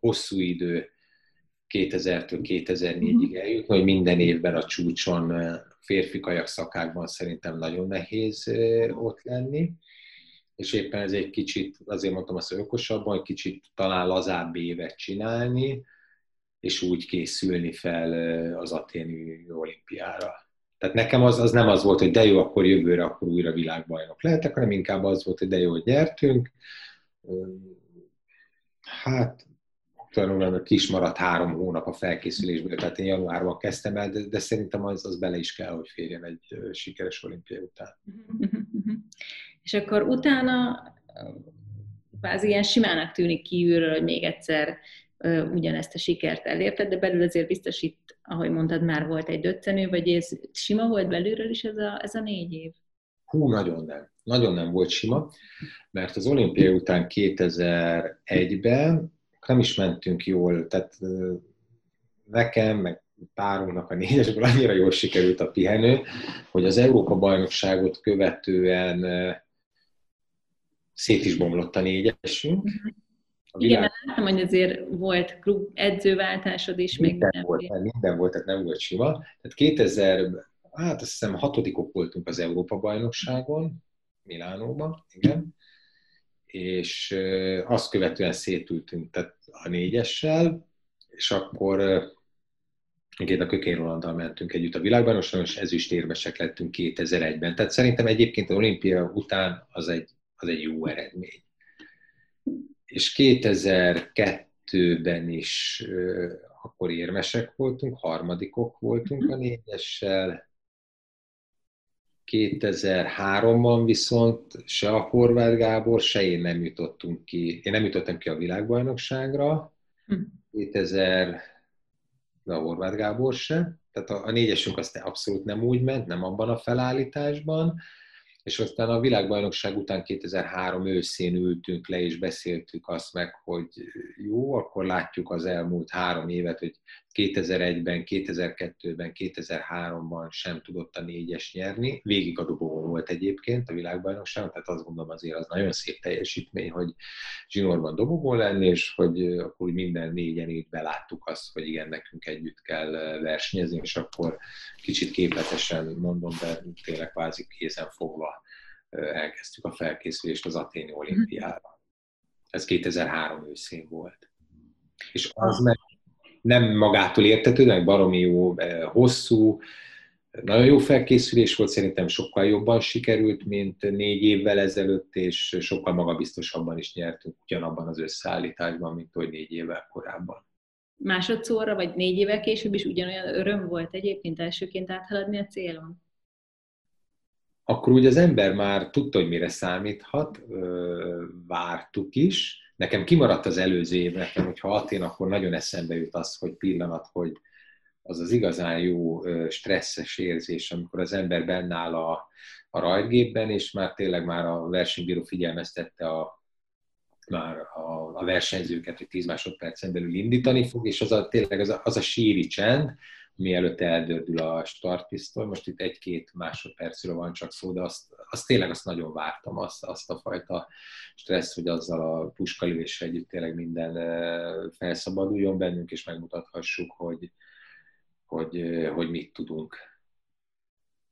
hosszú 0.00 0.38
idő 0.38 0.93
2000-től 1.74 2.38
2004-ig 2.42 3.36
eljutni, 3.36 3.74
hogy 3.76 3.84
minden 3.84 4.20
évben 4.20 4.54
a 4.54 4.64
csúcson 4.64 5.56
férfi 5.80 6.20
kajak 6.20 6.46
szakákban 6.46 7.06
szerintem 7.06 7.56
nagyon 7.56 7.86
nehéz 7.86 8.50
ott 8.90 9.22
lenni, 9.22 9.72
és 10.56 10.72
éppen 10.72 11.00
ez 11.00 11.12
egy 11.12 11.30
kicsit, 11.30 11.78
azért 11.84 12.14
mondtam 12.14 12.36
azt, 12.36 12.48
hogy 12.48 12.58
okosabban, 12.58 13.16
egy 13.16 13.22
kicsit 13.22 13.64
talán 13.74 14.06
lazább 14.06 14.56
évet 14.56 14.96
csinálni, 14.96 15.84
és 16.60 16.82
úgy 16.82 17.06
készülni 17.06 17.72
fel 17.72 18.12
az 18.58 18.72
aténi 18.72 19.50
olimpiára. 19.50 20.32
Tehát 20.78 20.94
nekem 20.94 21.22
az, 21.22 21.38
az 21.38 21.52
nem 21.52 21.68
az 21.68 21.82
volt, 21.82 21.98
hogy 21.98 22.10
de 22.10 22.24
jó, 22.24 22.38
akkor 22.38 22.66
jövőre 22.66 23.04
akkor 23.04 23.28
újra 23.28 23.52
világbajnok 23.52 24.22
lehetek, 24.22 24.54
hanem 24.54 24.70
inkább 24.70 25.04
az 25.04 25.24
volt, 25.24 25.38
hogy 25.38 25.48
de 25.48 25.58
jó, 25.58 25.70
hogy 25.70 25.82
nyertünk. 25.84 26.50
Hát 28.80 29.46
tulajdonképpen 30.14 30.64
kis 30.64 30.88
maradt 30.88 31.16
három 31.16 31.52
hónap 31.52 31.86
a 31.86 31.92
felkészülésből, 31.92 32.76
tehát 32.76 32.98
én 32.98 33.06
januárban 33.06 33.58
kezdtem 33.58 33.96
el, 33.96 34.10
de, 34.10 34.28
de 34.28 34.38
szerintem 34.38 34.84
az, 34.84 35.06
az 35.06 35.18
bele 35.18 35.36
is 35.36 35.54
kell, 35.54 35.72
hogy 35.72 35.88
férjen 35.88 36.24
egy 36.24 36.58
sikeres 36.72 37.24
olimpia 37.24 37.60
után. 37.60 37.88
És 39.62 39.74
akkor 39.74 40.02
utána 40.02 40.82
az 42.20 42.42
ilyen 42.42 42.62
simának 42.62 43.12
tűnik 43.12 43.42
kívülről, 43.42 43.90
hogy 43.90 44.02
még 44.02 44.22
egyszer 44.22 44.78
ugyanezt 45.52 45.94
a 45.94 45.98
sikert 45.98 46.46
elérted, 46.46 46.88
de 46.88 46.96
belül 46.96 47.22
azért 47.22 47.48
biztos 47.48 47.82
itt, 47.82 48.18
ahogy 48.22 48.50
mondtad, 48.50 48.82
már 48.82 49.06
volt 49.06 49.28
egy 49.28 49.40
döccenő, 49.40 49.88
vagy 49.88 50.08
ez 50.08 50.28
sima 50.52 50.88
volt 50.88 51.08
belülről 51.08 51.50
is 51.50 51.64
ez 51.64 51.76
a, 51.76 52.00
ez 52.02 52.14
a 52.14 52.20
négy 52.20 52.52
év? 52.52 52.72
Hú, 53.24 53.48
nagyon 53.48 53.84
nem. 53.84 54.12
Nagyon 54.22 54.54
nem 54.54 54.70
volt 54.70 54.88
sima, 54.88 55.30
mert 55.90 56.16
az 56.16 56.26
olimpia 56.26 56.72
után 56.72 57.06
2001-ben 57.08 59.13
nem 59.46 59.58
is 59.58 59.74
mentünk 59.74 60.26
jól, 60.26 60.66
tehát 60.66 60.98
nekem, 62.24 62.78
meg 62.78 63.02
párunknak 63.34 63.90
a 63.90 63.94
négyesből 63.94 64.44
annyira 64.44 64.72
jól 64.72 64.90
sikerült 64.90 65.40
a 65.40 65.50
pihenő, 65.50 66.00
hogy 66.50 66.64
az 66.64 66.76
Európa-bajnokságot 66.76 68.00
követően 68.00 69.04
szét 70.92 71.24
is 71.24 71.36
bomlott 71.36 71.76
a 71.76 71.80
négyesünk. 71.80 72.70
A 73.50 73.58
világ... 73.58 73.78
Igen, 73.78 73.90
láttam, 74.04 74.24
hogy 74.24 74.40
azért 74.40 74.80
volt 74.90 75.38
klub 75.38 75.68
edzőváltásod 75.74 76.78
is. 76.78 76.98
Minden 76.98 77.30
még 77.36 77.44
volt, 77.44 77.68
nem, 77.68 77.82
minden 77.82 78.16
volt, 78.16 78.32
tehát 78.32 78.46
nem 78.46 78.64
volt 78.64 78.78
sima. 78.78 79.12
Tehát 79.12 79.54
2000, 79.54 80.46
hát 80.72 81.00
azt 81.00 81.10
hiszem 81.10 81.34
hatodikok 81.34 81.92
voltunk 81.92 82.28
az 82.28 82.38
Európa-bajnokságon, 82.38 83.82
Milánóban, 84.22 85.04
igen, 85.10 85.54
és 86.54 87.16
azt 87.64 87.90
követően 87.90 88.32
szétültünk 88.32 89.10
tehát 89.10 89.36
a 89.50 89.68
négyessel, 89.68 90.68
és 91.08 91.30
akkor 91.30 92.02
Két 93.16 93.40
a 93.40 93.46
Kökény 93.46 93.74
Rolanddal 93.74 94.12
mentünk 94.12 94.52
együtt 94.52 94.74
a 94.74 94.80
világbajnokságon, 94.80 95.46
és 95.46 95.56
ezüstérmesek 95.56 96.38
lettünk 96.38 96.74
2001-ben. 96.78 97.54
Tehát 97.54 97.70
szerintem 97.70 98.06
egyébként 98.06 98.50
az 98.50 98.56
olimpia 98.56 99.10
után 99.14 99.66
az 99.70 99.88
egy, 99.88 100.10
az 100.36 100.48
egy 100.48 100.62
jó 100.62 100.86
eredmény. 100.86 101.42
És 102.84 103.14
2002-ben 103.16 105.28
is 105.28 105.84
akkor 106.62 106.90
érmesek 106.90 107.52
voltunk, 107.56 107.98
harmadikok 107.98 108.78
voltunk 108.78 109.30
a 109.30 109.36
négyessel, 109.36 110.48
2003-ban 112.32 113.82
viszont 113.84 114.42
se 114.66 114.90
a 114.90 115.00
Horváth 115.00 115.56
Gábor, 115.56 116.00
se 116.00 116.22
én 116.22 116.40
nem 116.40 116.64
jutottunk 116.64 117.24
ki, 117.24 117.60
én 117.62 117.72
nem 117.72 117.84
jutottam 117.84 118.18
ki 118.18 118.28
a 118.28 118.36
világbajnokságra, 118.36 119.72
2000, 120.50 121.28
hm. 121.28 121.34
de 122.42 122.54
a 122.54 122.60
Horváth 122.60 122.96
Gábor 122.96 123.34
se, 123.34 123.78
tehát 123.92 124.10
a, 124.10 124.26
a 124.26 124.30
négyesünk 124.30 124.78
azt 124.78 124.96
abszolút 124.96 125.44
nem 125.44 125.62
úgy 125.62 125.82
ment, 125.82 126.06
nem 126.06 126.24
abban 126.24 126.48
a 126.48 126.56
felállításban, 126.56 127.80
és 128.44 128.58
aztán 128.58 128.88
a 128.88 129.00
világbajnokság 129.00 129.76
után 129.76 130.04
2003 130.04 130.86
őszén 130.86 131.34
ültünk 131.34 131.88
le, 131.88 132.00
és 132.00 132.18
beszéltük 132.18 132.88
azt 132.88 133.12
meg, 133.12 133.34
hogy 133.44 133.68
jó, 134.16 134.54
akkor 134.54 134.84
látjuk 134.84 135.30
az 135.30 135.44
elmúlt 135.44 135.90
három 135.90 136.28
évet, 136.28 136.58
hogy 136.58 136.74
2001-ben, 137.14 138.02
2002-ben, 138.06 139.12
2003-ban 139.14 140.30
sem 140.30 140.62
tudott 140.62 140.96
a 140.96 141.02
négyes 141.02 141.52
nyerni. 141.52 142.00
Végig 142.02 142.38
a 142.38 142.44
dobogón 142.44 142.88
volt 142.88 143.10
egyébként 143.10 143.68
a 143.68 143.74
világbajnokságon, 143.74 144.50
tehát 144.50 144.68
azt 144.68 144.84
gondolom 144.84 145.10
azért 145.10 145.36
az 145.36 145.46
nagyon 145.48 145.72
szép 145.72 146.00
teljesítmény, 146.00 146.70
hogy 146.70 146.94
zsinórban 147.48 147.94
dobogón 147.94 148.36
lenni, 148.36 148.66
és 148.66 148.92
hogy 148.94 149.38
akkor 149.38 149.70
minden 149.70 150.12
négyen 150.12 150.48
így 150.48 150.68
beláttuk 150.68 151.28
azt, 151.28 151.52
hogy 151.52 151.66
igen, 151.66 151.88
nekünk 151.88 152.26
együtt 152.26 152.60
kell 152.60 152.90
versenyezni, 153.20 153.78
és 153.82 153.96
akkor 153.96 154.38
kicsit 154.82 155.10
képletesen 155.10 155.86
mondom, 155.86 156.30
de 156.40 156.62
tényleg 156.84 157.10
kvázi 157.10 157.46
kézen 157.58 157.90
fogva 157.90 158.33
elkezdtük 158.94 159.64
a 159.64 159.72
felkészülést 159.72 160.46
az 160.46 160.54
Aténi 160.54 160.92
olimpiára. 160.92 161.80
Ez 162.50 162.64
2003 162.64 163.48
őszén 163.48 163.86
volt. 163.88 164.30
És 165.12 165.30
az 165.34 165.58
meg 165.58 165.78
nem 166.40 166.76
magától 166.76 167.24
értető, 167.24 167.66
meg 167.66 167.84
baromi 167.84 168.18
jó, 168.18 168.54
hosszú, 168.84 169.60
nagyon 170.42 170.64
jó 170.64 170.78
felkészülés 170.78 171.56
volt, 171.56 171.70
szerintem 171.70 172.08
sokkal 172.08 172.44
jobban 172.44 172.80
sikerült, 172.80 173.44
mint 173.44 173.90
négy 173.90 174.22
évvel 174.22 174.58
ezelőtt, 174.58 175.14
és 175.14 175.56
sokkal 175.60 175.94
magabiztosabban 175.94 176.78
is 176.78 176.94
nyertünk 176.94 177.36
ugyanabban 177.42 177.88
az 177.88 177.98
összeállításban, 177.98 178.94
mint 178.94 179.12
hogy 179.12 179.30
négy 179.30 179.52
évvel 179.52 179.88
korábban. 179.90 180.46
Másodszorra, 180.96 181.74
vagy 181.74 181.94
négy 181.94 182.18
évvel 182.18 182.40
később 182.40 182.74
is 182.74 182.84
ugyanolyan 182.84 183.34
öröm 183.34 183.66
volt 183.66 183.94
egyébként 183.94 184.40
elsőként 184.40 184.90
áthaladni 184.90 185.38
a 185.38 185.46
célon? 185.46 186.02
Akkor 187.64 187.92
úgy 187.92 188.06
az 188.06 188.16
ember 188.16 188.54
már 188.54 188.90
tudta, 188.90 189.18
hogy 189.18 189.28
mire 189.28 189.48
számíthat, 189.48 190.40
vártuk 191.46 192.14
is, 192.14 192.64
Nekem 192.76 193.04
kimaradt 193.04 193.46
az 193.46 193.56
előző 193.56 193.96
év, 193.96 194.12
nekem, 194.12 194.44
hogyha 194.44 194.74
Atén, 194.74 195.02
akkor 195.02 195.28
nagyon 195.28 195.54
eszembe 195.54 195.94
jut 195.94 196.14
az, 196.14 196.36
hogy 196.36 196.52
pillanat, 196.52 197.08
hogy 197.12 197.40
az 198.02 198.18
az 198.18 198.30
igazán 198.30 198.78
jó 198.78 199.22
stresszes 199.48 200.18
érzés, 200.18 200.70
amikor 200.70 201.00
az 201.00 201.12
ember 201.12 201.44
bennáll 201.44 201.94
a, 201.94 202.28
a 202.70 202.80
rajtgépben, 202.80 203.50
és 203.50 203.72
már 203.72 203.94
tényleg 203.94 204.24
már 204.24 204.46
a 204.46 204.68
versenybíró 204.68 205.22
figyelmeztette 205.22 206.08
a, 206.08 206.42
már 207.30 207.56
a, 207.56 208.10
a 208.14 208.24
versenyzőket, 208.24 208.98
hogy 208.98 209.08
10 209.08 209.26
másodpercen 209.26 209.92
belül 209.92 210.14
indítani 210.14 210.68
fog, 210.68 210.86
és 210.86 211.00
az 211.00 211.12
a, 211.12 211.28
tényleg 211.28 211.60
az 211.60 211.68
a, 211.68 211.80
az 211.84 211.96
a 211.96 212.00
síri 212.00 212.46
csend, 212.46 212.90
mielőtt 213.36 213.80
eldördül 213.80 214.38
a 214.38 214.64
startpisztoly. 214.64 215.46
Most 215.46 215.66
itt 215.66 215.80
egy-két 215.80 216.30
másodpercről 216.34 217.14
van 217.14 217.32
csak 217.32 217.52
szó, 217.52 217.72
de 217.72 217.82
azt, 217.82 218.14
azt 218.30 218.46
tényleg 218.46 218.70
azt 218.70 218.84
nagyon 218.84 219.12
vártam, 219.12 219.58
azt, 219.58 219.84
azt 219.84 220.10
a 220.10 220.18
fajta 220.18 220.68
stressz, 221.14 221.54
hogy 221.54 221.68
azzal 221.68 222.00
a 222.00 222.28
puskalövéssel 222.28 223.08
együtt 223.08 223.28
tényleg 223.28 223.54
minden 223.54 223.92
felszabaduljon 224.70 225.58
bennünk, 225.58 225.90
és 225.90 226.04
megmutathassuk, 226.04 226.92
hogy, 226.92 227.30
hogy, 228.26 228.88
hogy 228.94 229.10
mit 229.10 229.32
tudunk. 229.32 229.76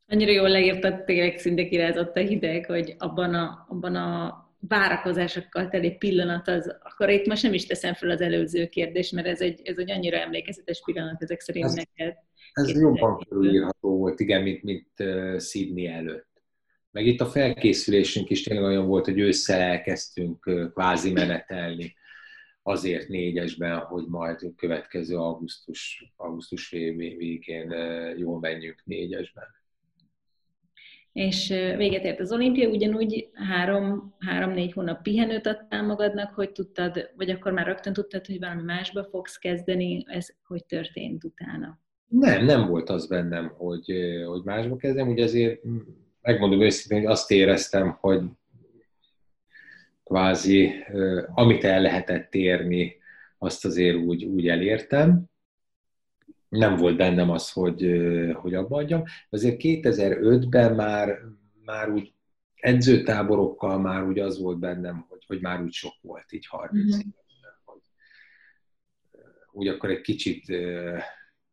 Annyira 0.07 0.31
jól 0.31 0.49
leírtad, 0.49 1.05
tényleg 1.05 1.39
szinte 1.39 1.67
kirázott 1.67 2.17
a 2.17 2.21
hideg, 2.21 2.67
hogy 2.67 2.95
abban 2.99 3.35
a, 3.35 3.67
abban 3.69 3.95
a 3.95 4.42
várakozásokkal 4.69 5.69
teli 5.69 5.91
pillanat, 5.91 6.49
az, 6.49 6.77
akkor 6.83 7.11
itt 7.11 7.27
most 7.27 7.43
nem 7.43 7.53
is 7.53 7.67
teszem 7.67 7.95
fel 7.95 8.11
az 8.11 8.21
előző 8.21 8.67
kérdést, 8.67 9.13
mert 9.13 9.27
ez 9.27 9.41
egy, 9.41 9.61
ez 9.65 9.79
egy 9.79 9.91
annyira 9.91 10.17
emlékezetes 10.17 10.83
pillanat 10.85 11.23
ezek 11.23 11.41
szerint 11.41 11.65
ez, 11.65 11.75
neked. 11.75 12.17
Ez 12.53 12.81
jobban 12.81 13.27
körülírható 13.29 13.97
volt, 13.99 14.21
igen, 14.21 14.43
mint, 14.43 14.63
mint 14.63 14.89
uh, 14.99 15.39
Sydney 15.39 15.87
előtt. 15.87 16.31
Meg 16.91 17.07
itt 17.07 17.21
a 17.21 17.27
felkészülésünk 17.27 18.31
is 18.31 18.43
tényleg 18.43 18.65
olyan 18.65 18.87
volt, 18.87 19.05
hogy 19.05 19.19
ősszel 19.19 19.61
elkezdtünk 19.61 20.47
uh, 20.47 20.71
kvázi 20.73 21.13
menetelni 21.13 21.95
azért 22.63 23.09
négyesben, 23.09 23.79
hogy 23.79 24.05
majd 24.09 24.43
a 24.43 24.55
következő 24.57 25.17
augusztus, 25.17 26.13
augusztus 26.17 26.71
végén 26.71 27.71
uh, 27.71 28.19
jól 28.19 28.41
menjünk 28.41 28.83
négyesben 28.85 29.61
és 31.13 31.49
véget 31.77 32.05
ért 32.05 32.21
az 32.21 32.33
olimpia, 32.33 32.69
ugyanúgy 32.69 33.29
három, 33.33 34.15
három-négy 34.19 34.73
hónap 34.73 35.03
pihenőt 35.03 35.47
adtál 35.47 35.83
magadnak, 35.83 36.35
hogy 36.35 36.53
tudtad, 36.53 37.11
vagy 37.17 37.31
akkor 37.31 37.53
már 37.53 37.67
rögtön 37.67 37.93
tudtad, 37.93 38.27
hogy 38.27 38.39
valami 38.39 38.63
másba 38.63 39.05
fogsz 39.05 39.37
kezdeni, 39.37 40.05
ez 40.07 40.29
hogy 40.47 40.65
történt 40.65 41.25
utána? 41.25 41.81
Nem, 42.09 42.45
nem 42.45 42.67
volt 42.67 42.91
az 42.91 43.07
bennem, 43.07 43.53
hogy, 43.57 43.93
hogy 44.27 44.43
másba 44.45 44.77
kezdem, 44.77 45.09
ugye 45.09 45.25
azért 45.25 45.61
megmondom 46.21 46.61
őszintén, 46.61 46.99
hogy 46.99 47.13
azt 47.13 47.31
éreztem, 47.31 47.97
hogy 48.01 48.23
kvázi 50.05 50.73
amit 51.35 51.65
el 51.65 51.83
lehetett 51.83 52.35
érni, 52.35 52.97
azt 53.39 53.65
azért 53.65 53.97
úgy, 53.97 54.25
úgy 54.25 54.49
elértem, 54.49 55.25
nem 56.53 56.77
volt 56.77 56.97
bennem 56.97 57.31
az, 57.31 57.51
hogy, 57.51 58.03
hogy 58.35 58.55
abba 58.55 58.77
adjam. 58.77 59.03
Azért 59.31 59.61
2005-ben 59.63 60.75
már, 60.75 61.19
már 61.65 61.91
úgy 61.91 62.13
edzőtáborokkal 62.55 63.79
már 63.79 64.05
úgy 64.05 64.19
az 64.19 64.41
volt 64.41 64.59
bennem, 64.59 65.07
hogy, 65.09 65.25
hogy 65.27 65.41
már 65.41 65.63
úgy 65.63 65.73
sok 65.73 65.95
volt 66.01 66.33
így 66.33 66.47
30 66.47 66.85
mm-hmm. 66.85 66.91
évesen, 66.91 67.59
hogy, 67.65 67.81
úgy 69.53 69.69
akkor 69.69 69.91
egy 69.91 70.01
kicsit, 70.01 70.57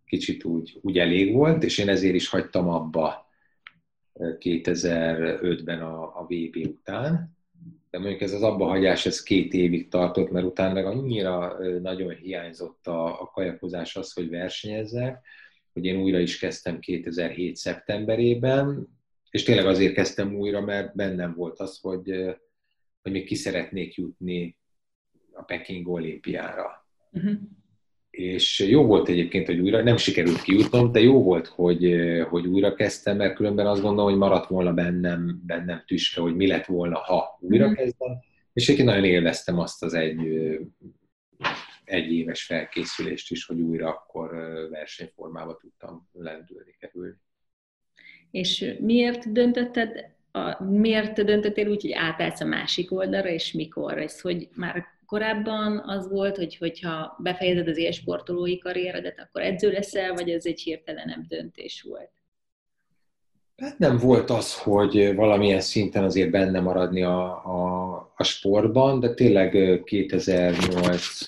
kicsit 0.05 0.43
úgy, 0.43 0.77
úgy 0.81 0.97
elég 0.97 1.33
volt, 1.33 1.63
és 1.63 1.77
én 1.77 1.89
ezért 1.89 2.15
is 2.15 2.29
hagytam 2.29 2.69
abba 2.69 3.27
2005-ben 4.13 5.81
a, 5.81 6.19
a 6.19 6.23
VB 6.23 6.55
után. 6.55 7.37
De 7.89 7.99
mondjuk 7.99 8.21
ez 8.21 8.33
az 8.33 8.41
abbahagyás, 8.41 9.05
ez 9.05 9.23
két 9.23 9.53
évig 9.53 9.89
tartott, 9.89 10.31
mert 10.31 10.45
utána 10.45 10.73
meg 10.73 10.85
annyira 10.85 11.57
nagyon 11.81 12.15
hiányzott 12.15 12.87
a, 12.87 13.21
a 13.21 13.25
kajakozás 13.25 13.95
az, 13.95 14.13
hogy 14.13 14.29
versenyezzek, 14.29 15.25
hogy 15.73 15.85
én 15.85 16.01
újra 16.01 16.19
is 16.19 16.39
kezdtem 16.39 16.79
2007. 16.79 17.55
szeptemberében, 17.55 18.87
és 19.29 19.43
tényleg 19.43 19.65
azért 19.65 19.93
kezdtem 19.93 20.35
újra, 20.35 20.61
mert 20.61 20.95
bennem 20.95 21.33
volt 21.33 21.59
az, 21.59 21.79
hogy, 21.81 22.35
hogy 23.01 23.11
még 23.11 23.25
ki 23.25 23.35
szeretnék 23.35 23.95
jutni 23.95 24.57
a 25.31 25.43
Peking 25.43 25.87
olimpiára. 25.87 26.87
Uh-huh. 27.11 27.39
És 28.09 28.59
jó 28.59 28.85
volt 28.85 29.09
egyébként, 29.09 29.45
hogy 29.45 29.59
újra, 29.59 29.83
nem 29.83 29.97
sikerült 29.97 30.41
kijutnom, 30.41 30.91
de 30.91 30.99
jó 30.99 31.23
volt, 31.23 31.47
hogy, 31.47 31.95
hogy 32.29 32.47
újra 32.47 32.73
kezdtem, 32.73 33.17
mert 33.17 33.35
különben 33.35 33.67
azt 33.67 33.81
gondolom, 33.81 34.09
hogy 34.09 34.19
maradt 34.19 34.47
volna 34.47 34.73
bennem, 34.73 35.41
bennem 35.45 35.83
tüske, 35.87 36.21
hogy 36.21 36.35
mi 36.35 36.47
lett 36.47 36.65
volna, 36.65 36.97
ha 36.97 37.37
újra 37.41 37.63
uh-huh. 37.63 37.79
kezdem. 37.79 38.19
És 38.53 38.63
egyébként 38.63 38.87
nagyon 38.87 39.03
élveztem 39.03 39.59
azt 39.59 39.83
az 39.83 39.93
egy, 39.93 40.19
egy 41.83 42.11
éves 42.11 42.43
felkészülést 42.43 43.31
is, 43.31 43.45
hogy 43.45 43.59
újra 43.59 43.87
akkor 43.87 44.29
versenyformába 44.69 45.55
tudtam 45.55 46.09
lendülni, 46.13 46.75
kerülni. 46.79 47.15
És 48.31 48.75
miért 48.79 49.31
döntötted, 49.31 50.05
a, 50.31 50.63
miért 50.63 51.23
döntöttél 51.23 51.67
úgy, 51.67 51.81
hogy 51.81 51.91
átállsz 51.91 52.41
a 52.41 52.45
másik 52.45 52.91
oldalra, 52.91 53.29
és 53.29 53.51
mikor? 53.51 53.97
Ez, 53.97 54.21
hogy 54.21 54.49
már 54.55 54.85
korábban 55.09 55.79
az 55.85 56.09
volt, 56.09 56.37
hogy 56.37 56.57
hogyha 56.57 57.15
befejezed 57.19 57.67
az 57.67 57.77
élsportolói 57.77 58.57
karrieredet, 58.57 59.19
akkor 59.19 59.41
edző 59.41 59.71
leszel, 59.71 60.13
vagy 60.13 60.29
ez 60.29 60.45
egy 60.45 60.59
hirtelenebb 60.59 61.25
döntés 61.27 61.85
volt? 61.87 62.11
Hát 63.57 63.77
nem 63.77 63.97
volt 63.97 64.29
az, 64.29 64.61
hogy 64.61 65.15
valamilyen 65.15 65.61
szinten 65.61 66.03
azért 66.03 66.31
benne 66.31 66.59
maradni 66.59 67.03
a, 67.03 67.45
a, 67.45 68.13
a 68.15 68.23
sportban, 68.23 68.99
de 68.99 69.13
tényleg 69.13 69.81
2008 69.83 71.27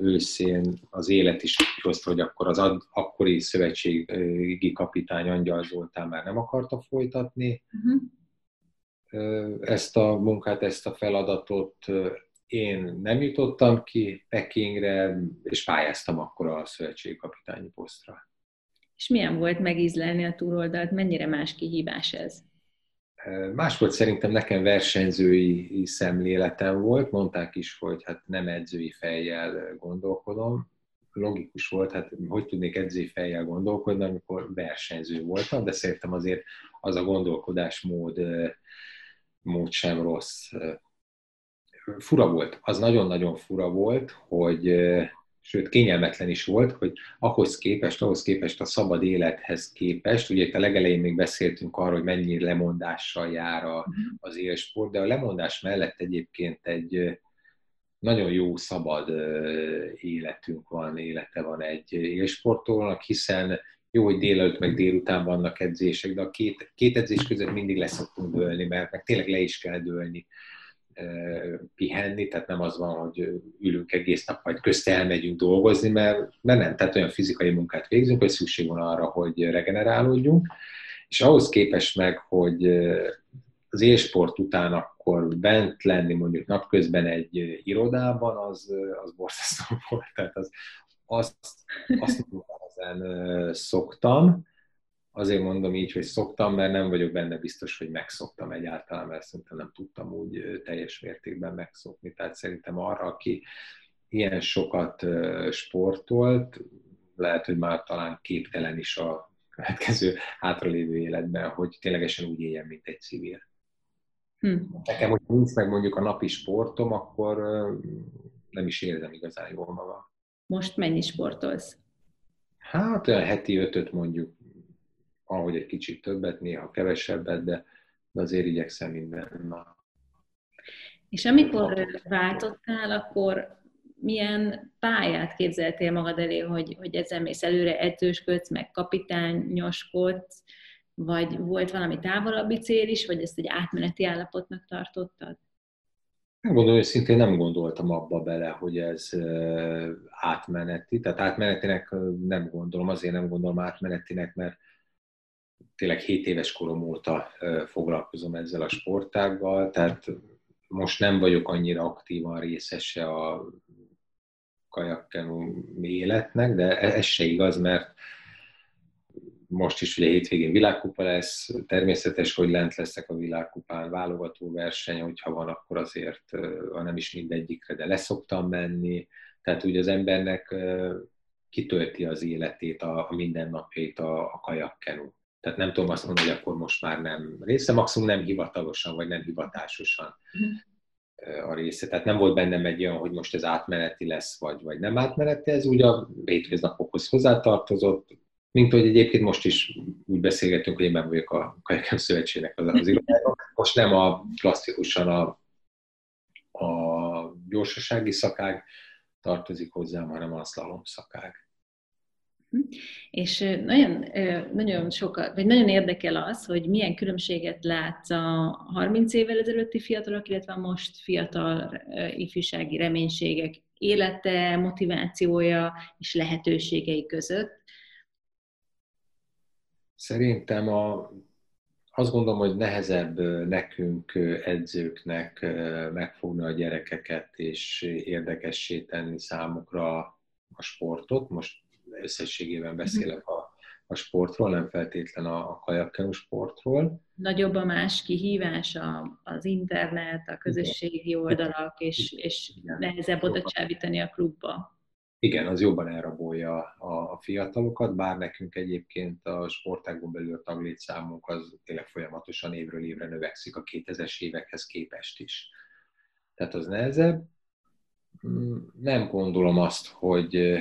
őszén 0.00 0.80
az 0.90 1.08
élet 1.08 1.42
is 1.42 1.56
hozta, 1.82 2.10
hogy 2.10 2.20
akkor 2.20 2.48
az 2.48 2.58
akkori 2.92 3.40
szövetségi 3.40 4.72
kapitány 4.72 5.28
Angyal 5.28 5.62
Zoltán 5.62 6.08
már 6.08 6.24
nem 6.24 6.38
akarta 6.38 6.80
folytatni 6.80 7.62
uh-huh. 7.72 9.58
ezt 9.60 9.96
a 9.96 10.16
munkát, 10.16 10.62
ezt 10.62 10.86
a 10.86 10.94
feladatot. 10.94 11.76
Én 12.52 12.98
nem 13.02 13.22
jutottam 13.22 13.82
ki 13.82 14.26
Pekingre, 14.28 15.18
és 15.42 15.64
pályáztam 15.64 16.18
akkor 16.18 16.46
a 16.46 16.66
szövetségi 16.66 17.16
kapitányi 17.16 17.68
posztra. 17.74 18.28
És 18.96 19.08
milyen 19.08 19.38
volt 19.38 19.58
megízlelni 19.58 20.24
a 20.24 20.34
túroldalt? 20.34 20.90
Mennyire 20.90 21.26
más 21.26 21.54
kihívás 21.54 22.12
ez? 22.12 22.42
Más 23.54 23.78
volt 23.78 23.92
szerintem 23.92 24.30
nekem 24.30 24.62
versenyzői 24.62 25.86
szemléletem 25.86 26.80
volt, 26.80 27.10
mondták 27.10 27.56
is, 27.56 27.78
hogy 27.78 28.02
hát 28.04 28.22
nem 28.26 28.48
edzői 28.48 28.90
fejjel 28.90 29.76
gondolkodom. 29.78 30.70
Logikus 31.12 31.68
volt, 31.68 31.92
hát 31.92 32.10
hogy 32.28 32.46
tudnék 32.46 32.76
edzői 32.76 33.06
fejjel 33.06 33.44
gondolkodni, 33.44 34.04
amikor 34.04 34.54
versenyző 34.54 35.22
voltam, 35.22 35.64
de 35.64 35.72
szerintem 35.72 36.12
azért 36.12 36.42
az 36.80 36.96
a 36.96 37.04
gondolkodásmód 37.04 38.20
mód 39.42 39.72
sem 39.72 40.02
rossz. 40.02 40.50
Fura 41.98 42.30
volt, 42.30 42.58
az 42.60 42.78
nagyon-nagyon 42.78 43.36
fura 43.36 43.68
volt, 43.68 44.10
hogy 44.28 44.74
sőt 45.40 45.68
kényelmetlen 45.68 46.28
is 46.28 46.44
volt, 46.44 46.72
hogy 46.72 46.92
ahhoz 47.18 47.58
képest, 47.58 48.02
ahhoz 48.02 48.22
képest 48.22 48.60
a 48.60 48.64
szabad 48.64 49.02
élethez 49.02 49.72
képest, 49.72 50.30
ugye 50.30 50.44
itt 50.44 50.54
a 50.54 50.58
legelején 50.58 51.00
még 51.00 51.16
beszéltünk 51.16 51.76
arról, 51.76 51.92
hogy 51.92 52.02
mennyi 52.02 52.40
lemondással 52.40 53.32
jár 53.32 53.64
a, 53.64 53.86
mhm. 53.88 54.00
az 54.20 54.36
élsport, 54.36 54.92
de 54.92 55.00
a 55.00 55.06
lemondás 55.06 55.60
mellett 55.60 55.94
egyébként 55.96 56.58
egy 56.62 57.18
nagyon 57.98 58.32
jó, 58.32 58.56
szabad 58.56 59.08
életünk 59.96 60.68
van, 60.68 60.98
élete 60.98 61.42
van 61.42 61.62
egy 61.62 61.92
élsportolónak, 61.92 63.02
hiszen 63.02 63.60
jó, 63.90 64.04
hogy 64.04 64.18
délelőtt 64.18 64.58
meg 64.58 64.74
délután 64.74 65.24
vannak 65.24 65.60
edzések, 65.60 66.14
de 66.14 66.22
a 66.22 66.30
két, 66.30 66.72
két 66.74 66.96
edzés 66.96 67.26
között 67.26 67.52
mindig 67.52 67.76
leszoktunk 67.76 68.34
dőlni, 68.34 68.64
mert 68.64 68.92
meg 68.92 69.02
tényleg 69.02 69.28
le 69.28 69.38
is 69.38 69.58
kell 69.58 69.78
dőlni 69.78 70.26
pihenni, 71.74 72.28
tehát 72.28 72.46
nem 72.46 72.60
az 72.60 72.78
van, 72.78 72.94
hogy 72.94 73.28
ülünk 73.60 73.92
egész 73.92 74.26
nap, 74.26 74.40
majd 74.44 74.60
közte 74.60 74.94
elmegyünk 74.94 75.38
dolgozni, 75.38 75.88
mert, 75.88 76.18
mert 76.40 76.60
nem, 76.60 76.76
tehát 76.76 76.96
olyan 76.96 77.08
fizikai 77.08 77.50
munkát 77.50 77.88
végzünk, 77.88 78.20
hogy 78.20 78.30
szükség 78.30 78.68
van 78.68 78.80
arra, 78.80 79.04
hogy 79.04 79.42
regenerálódjunk, 79.42 80.46
és 81.08 81.20
ahhoz 81.20 81.48
képest 81.48 81.96
meg, 81.96 82.18
hogy 82.18 82.66
az 83.68 83.80
élsport 83.80 84.38
után 84.38 84.72
akkor 84.72 85.36
bent 85.36 85.82
lenni 85.82 86.14
mondjuk 86.14 86.46
napközben 86.46 87.06
egy 87.06 87.60
irodában, 87.64 88.36
az, 88.36 88.74
az 89.04 89.14
borzasztó 89.16 89.76
volt, 89.88 90.04
tehát 90.14 90.36
az, 90.36 90.50
azt, 91.06 91.36
azt 92.00 92.26
ezen 92.76 93.54
szoktam, 93.54 94.46
azért 95.12 95.42
mondom 95.42 95.74
így, 95.74 95.92
hogy 95.92 96.02
szoktam, 96.02 96.54
mert 96.54 96.72
nem 96.72 96.88
vagyok 96.88 97.12
benne 97.12 97.38
biztos, 97.38 97.78
hogy 97.78 97.90
megszoktam 97.90 98.52
egyáltalán, 98.52 99.06
mert 99.06 99.22
szerintem 99.22 99.56
nem 99.56 99.70
tudtam 99.74 100.12
úgy 100.12 100.60
teljes 100.64 101.00
mértékben 101.00 101.54
megszokni. 101.54 102.12
Tehát 102.12 102.34
szerintem 102.34 102.78
arra, 102.78 103.04
aki 103.04 103.44
ilyen 104.08 104.40
sokat 104.40 105.06
sportolt, 105.50 106.60
lehet, 107.16 107.44
hogy 107.44 107.58
már 107.58 107.82
talán 107.82 108.18
képtelen 108.22 108.78
is 108.78 108.96
a 108.96 109.32
következő 109.50 110.16
hátralévő 110.38 110.96
életben, 110.96 111.48
hogy 111.48 111.78
ténylegesen 111.80 112.28
úgy 112.28 112.40
éljen, 112.40 112.66
mint 112.66 112.86
egy 112.86 113.00
civil. 113.00 113.50
Hm. 114.38 114.58
Nekem, 114.84 115.10
hogy 115.10 115.20
nincs 115.26 115.54
meg 115.54 115.68
mondjuk 115.68 115.94
a 115.94 116.02
napi 116.02 116.28
sportom, 116.28 116.92
akkor 116.92 117.36
nem 118.50 118.66
is 118.66 118.82
érzem 118.82 119.12
igazán 119.12 119.52
jól 119.52 119.72
magam. 119.72 120.10
Most 120.46 120.76
mennyi 120.76 121.00
sportolsz? 121.00 121.76
Hát 122.56 123.08
olyan 123.08 123.24
heti 123.24 123.56
ötöt 123.56 123.92
mondjuk 123.92 124.40
ahogy 125.32 125.56
egy 125.56 125.66
kicsit 125.66 126.02
többet, 126.02 126.40
néha 126.40 126.70
kevesebbet, 126.70 127.44
de, 127.44 127.64
de 128.10 128.20
azért 128.20 128.46
igyekszem 128.46 128.90
minden 128.90 129.44
nap. 129.48 129.76
És 131.08 131.24
amikor 131.24 131.86
váltottál, 132.04 132.90
akkor 132.90 133.60
milyen 133.94 134.72
pályát 134.78 135.36
képzeltél 135.36 135.92
magad 135.92 136.18
elé, 136.18 136.38
hogy, 136.38 136.76
hogy 136.78 136.94
ezzel 136.94 137.20
mész 137.20 137.42
előre, 137.42 137.78
edzősködsz, 137.78 138.50
meg 138.50 138.70
kapitányoskodsz, 138.70 140.42
vagy 140.94 141.38
volt 141.38 141.70
valami 141.70 141.98
távolabbi 141.98 142.58
cél 142.58 142.88
is, 142.88 143.06
vagy 143.06 143.22
ezt 143.22 143.38
egy 143.38 143.46
átmeneti 143.48 144.04
állapotnak 144.04 144.64
tartottad? 144.64 145.38
Gondolom, 146.40 146.74
hogy 146.74 146.84
szintén 146.84 147.16
nem 147.16 147.36
gondoltam 147.36 147.90
abba 147.90 148.20
bele, 148.20 148.48
hogy 148.48 148.78
ez 148.78 149.10
átmeneti. 150.10 151.00
Tehát 151.00 151.20
átmenetinek 151.20 151.94
nem 152.26 152.48
gondolom, 152.52 152.88
azért 152.88 153.12
nem 153.12 153.28
gondolom 153.28 153.58
átmenetinek, 153.58 154.34
mert 154.34 154.56
tényleg 155.82 156.00
7 156.00 156.26
éves 156.26 156.52
korom 156.52 156.82
óta 156.82 157.30
foglalkozom 157.66 158.34
ezzel 158.34 158.62
a 158.62 158.68
sportággal, 158.68 159.70
tehát 159.70 160.06
most 160.68 161.00
nem 161.00 161.18
vagyok 161.18 161.48
annyira 161.48 161.84
aktívan 161.84 162.40
részese 162.40 163.06
a 163.06 163.46
kajakkenu 164.68 165.62
életnek, 165.80 166.54
de 166.54 166.80
e-, 166.80 166.94
ez 166.96 167.04
se 167.04 167.24
igaz, 167.24 167.60
mert 167.60 167.92
most 169.46 169.82
is 169.82 169.98
ugye 169.98 170.08
hétvégén 170.08 170.52
világkupa 170.52 171.02
lesz, 171.02 171.50
természetes, 171.66 172.34
hogy 172.34 172.50
lent 172.50 172.74
leszek 172.74 173.10
a 173.10 173.16
világkupán, 173.16 173.90
válogató 173.90 174.52
verseny, 174.52 175.00
hogyha 175.00 175.32
van, 175.32 175.48
akkor 175.48 175.76
azért, 175.76 176.30
ha 176.72 176.82
nem 176.82 176.96
is 176.96 177.14
mindegyikre, 177.14 177.74
de 177.74 177.86
leszoktam 177.86 178.48
menni, 178.48 179.08
tehát 179.42 179.64
úgy 179.64 179.76
az 179.76 179.86
embernek 179.86 180.54
kitölti 181.50 182.04
az 182.04 182.22
életét, 182.22 182.82
a, 182.82 183.10
a 183.10 183.14
mindennapjait 183.14 183.98
a, 183.98 184.24
a 184.24 184.40
kajakkenu. 184.42 185.12
Tehát 185.42 185.58
nem 185.58 185.72
tudom 185.72 185.90
azt 185.90 186.06
mondani, 186.06 186.28
hogy 186.28 186.36
akkor 186.36 186.56
most 186.56 186.82
már 186.82 187.00
nem 187.00 187.36
része, 187.40 187.72
maximum 187.72 188.08
nem 188.08 188.24
hivatalosan, 188.24 188.94
vagy 188.94 189.08
nem 189.08 189.22
hivatásosan 189.22 190.14
uh-huh. 190.32 191.50
a 191.50 191.54
része. 191.54 191.88
Tehát 191.88 192.04
nem 192.04 192.16
volt 192.16 192.34
bennem 192.34 192.66
egy 192.66 192.80
olyan, 192.80 192.96
hogy 192.96 193.10
most 193.10 193.34
ez 193.34 193.44
átmeneti 193.44 194.06
lesz, 194.06 194.40
vagy, 194.40 194.62
vagy 194.62 194.78
nem 194.78 194.98
átmeneti, 194.98 195.50
ez 195.50 195.66
úgy 195.66 195.82
a 195.82 196.08
hétköznapokhoz 196.24 197.08
hozzátartozott, 197.08 198.08
mint 198.50 198.72
hogy 198.72 198.86
egyébként 198.86 199.22
most 199.22 199.44
is 199.44 199.78
úgy 200.06 200.20
beszélgetünk, 200.20 200.76
hogy 200.76 200.86
én 200.86 200.92
nem 200.92 201.08
vagyok 201.08 201.30
a 201.30 201.58
Kajakem 201.62 201.98
Szövetségnek 201.98 202.58
az, 202.58 202.66
az 202.66 202.86
irodájában. 202.86 203.34
Most 203.54 203.74
nem 203.74 203.92
a 203.92 204.24
klasszikusan 204.40 205.08
a, 205.08 205.40
a 206.64 207.34
gyorsasági 207.48 208.10
szakág 208.10 208.64
tartozik 209.20 209.72
hozzám, 209.72 210.08
hanem 210.08 210.32
a 210.32 210.44
szlalom 210.44 210.84
szakág. 210.84 211.41
És 213.10 213.38
nagyon, 213.64 214.04
nagyon 214.52 214.90
sokat, 214.90 215.34
vagy 215.34 215.46
nagyon 215.46 215.68
érdekel 215.68 216.16
az, 216.16 216.44
hogy 216.44 216.68
milyen 216.68 216.94
különbséget 216.94 217.64
látsz 217.64 218.10
a 218.10 218.56
30 218.74 219.14
évvel 219.14 219.38
ezelőtti 219.38 219.78
fiatalok, 219.78 220.28
illetve 220.28 220.52
a 220.52 220.58
most 220.58 220.96
fiatal 220.96 221.82
ifjúsági 222.16 222.76
reménységek 222.76 223.54
élete, 223.78 224.56
motivációja 224.56 225.72
és 225.98 226.14
lehetőségei 226.14 227.06
között? 227.06 227.60
Szerintem 229.94 230.68
a, 230.68 231.12
azt 231.92 232.10
gondolom, 232.10 232.38
hogy 232.38 232.56
nehezebb 232.56 233.20
nekünk 233.48 234.14
edzőknek 234.44 235.40
megfogni 235.92 236.44
a 236.44 236.50
gyerekeket 236.50 237.28
és 237.36 237.82
érdekessé 238.04 238.80
tenni 238.80 239.18
számukra 239.18 239.98
a 240.54 240.62
sportot. 240.62 241.28
Most 241.28 241.61
összességében 242.00 242.76
beszélek 242.76 243.26
a 243.26 243.52
a 243.92 243.94
sportról, 243.94 244.50
nem 244.50 244.68
feltétlen 244.68 245.26
a, 245.26 245.50
a 245.50 245.58
kajakkenu 245.58 246.12
sportról. 246.12 247.00
Nagyobb 247.14 247.54
a 247.54 247.64
más 247.64 248.02
kihívás, 248.02 248.74
a, 248.74 249.20
az 249.24 249.44
internet, 249.44 250.28
a 250.28 250.38
közösségi 250.38 251.14
oldalak, 251.14 251.80
és, 251.80 252.12
és 252.12 252.52
nehezebb 252.78 253.22
oda 253.22 253.42
csábítani 253.42 254.00
a 254.00 254.08
klubba. 254.08 254.80
Igen, 255.18 255.46
az 255.46 255.60
jobban 255.60 255.88
elrabolja 255.88 256.74
a, 256.78 257.12
a 257.12 257.18
fiatalokat, 257.20 257.94
bár 257.94 258.18
nekünk 258.18 258.54
egyébként 258.54 259.26
a 259.26 259.48
sportágon 259.48 260.12
belül 260.12 260.34
a 260.34 260.42
taglétszámunk 260.42 261.28
az 261.28 261.58
tényleg 261.64 261.86
folyamatosan 261.86 262.54
évről 262.54 262.84
évre 262.84 263.08
növekszik 263.08 263.56
a 263.56 263.62
2000-es 263.62 264.18
évekhez 264.18 264.66
képest 264.66 265.20
is. 265.20 265.48
Tehát 266.34 266.54
az 266.54 266.66
nehezebb. 266.66 267.24
Mm, 268.26 268.56
nem 268.80 269.08
gondolom 269.08 269.58
azt, 269.58 269.86
hogy 269.88 270.58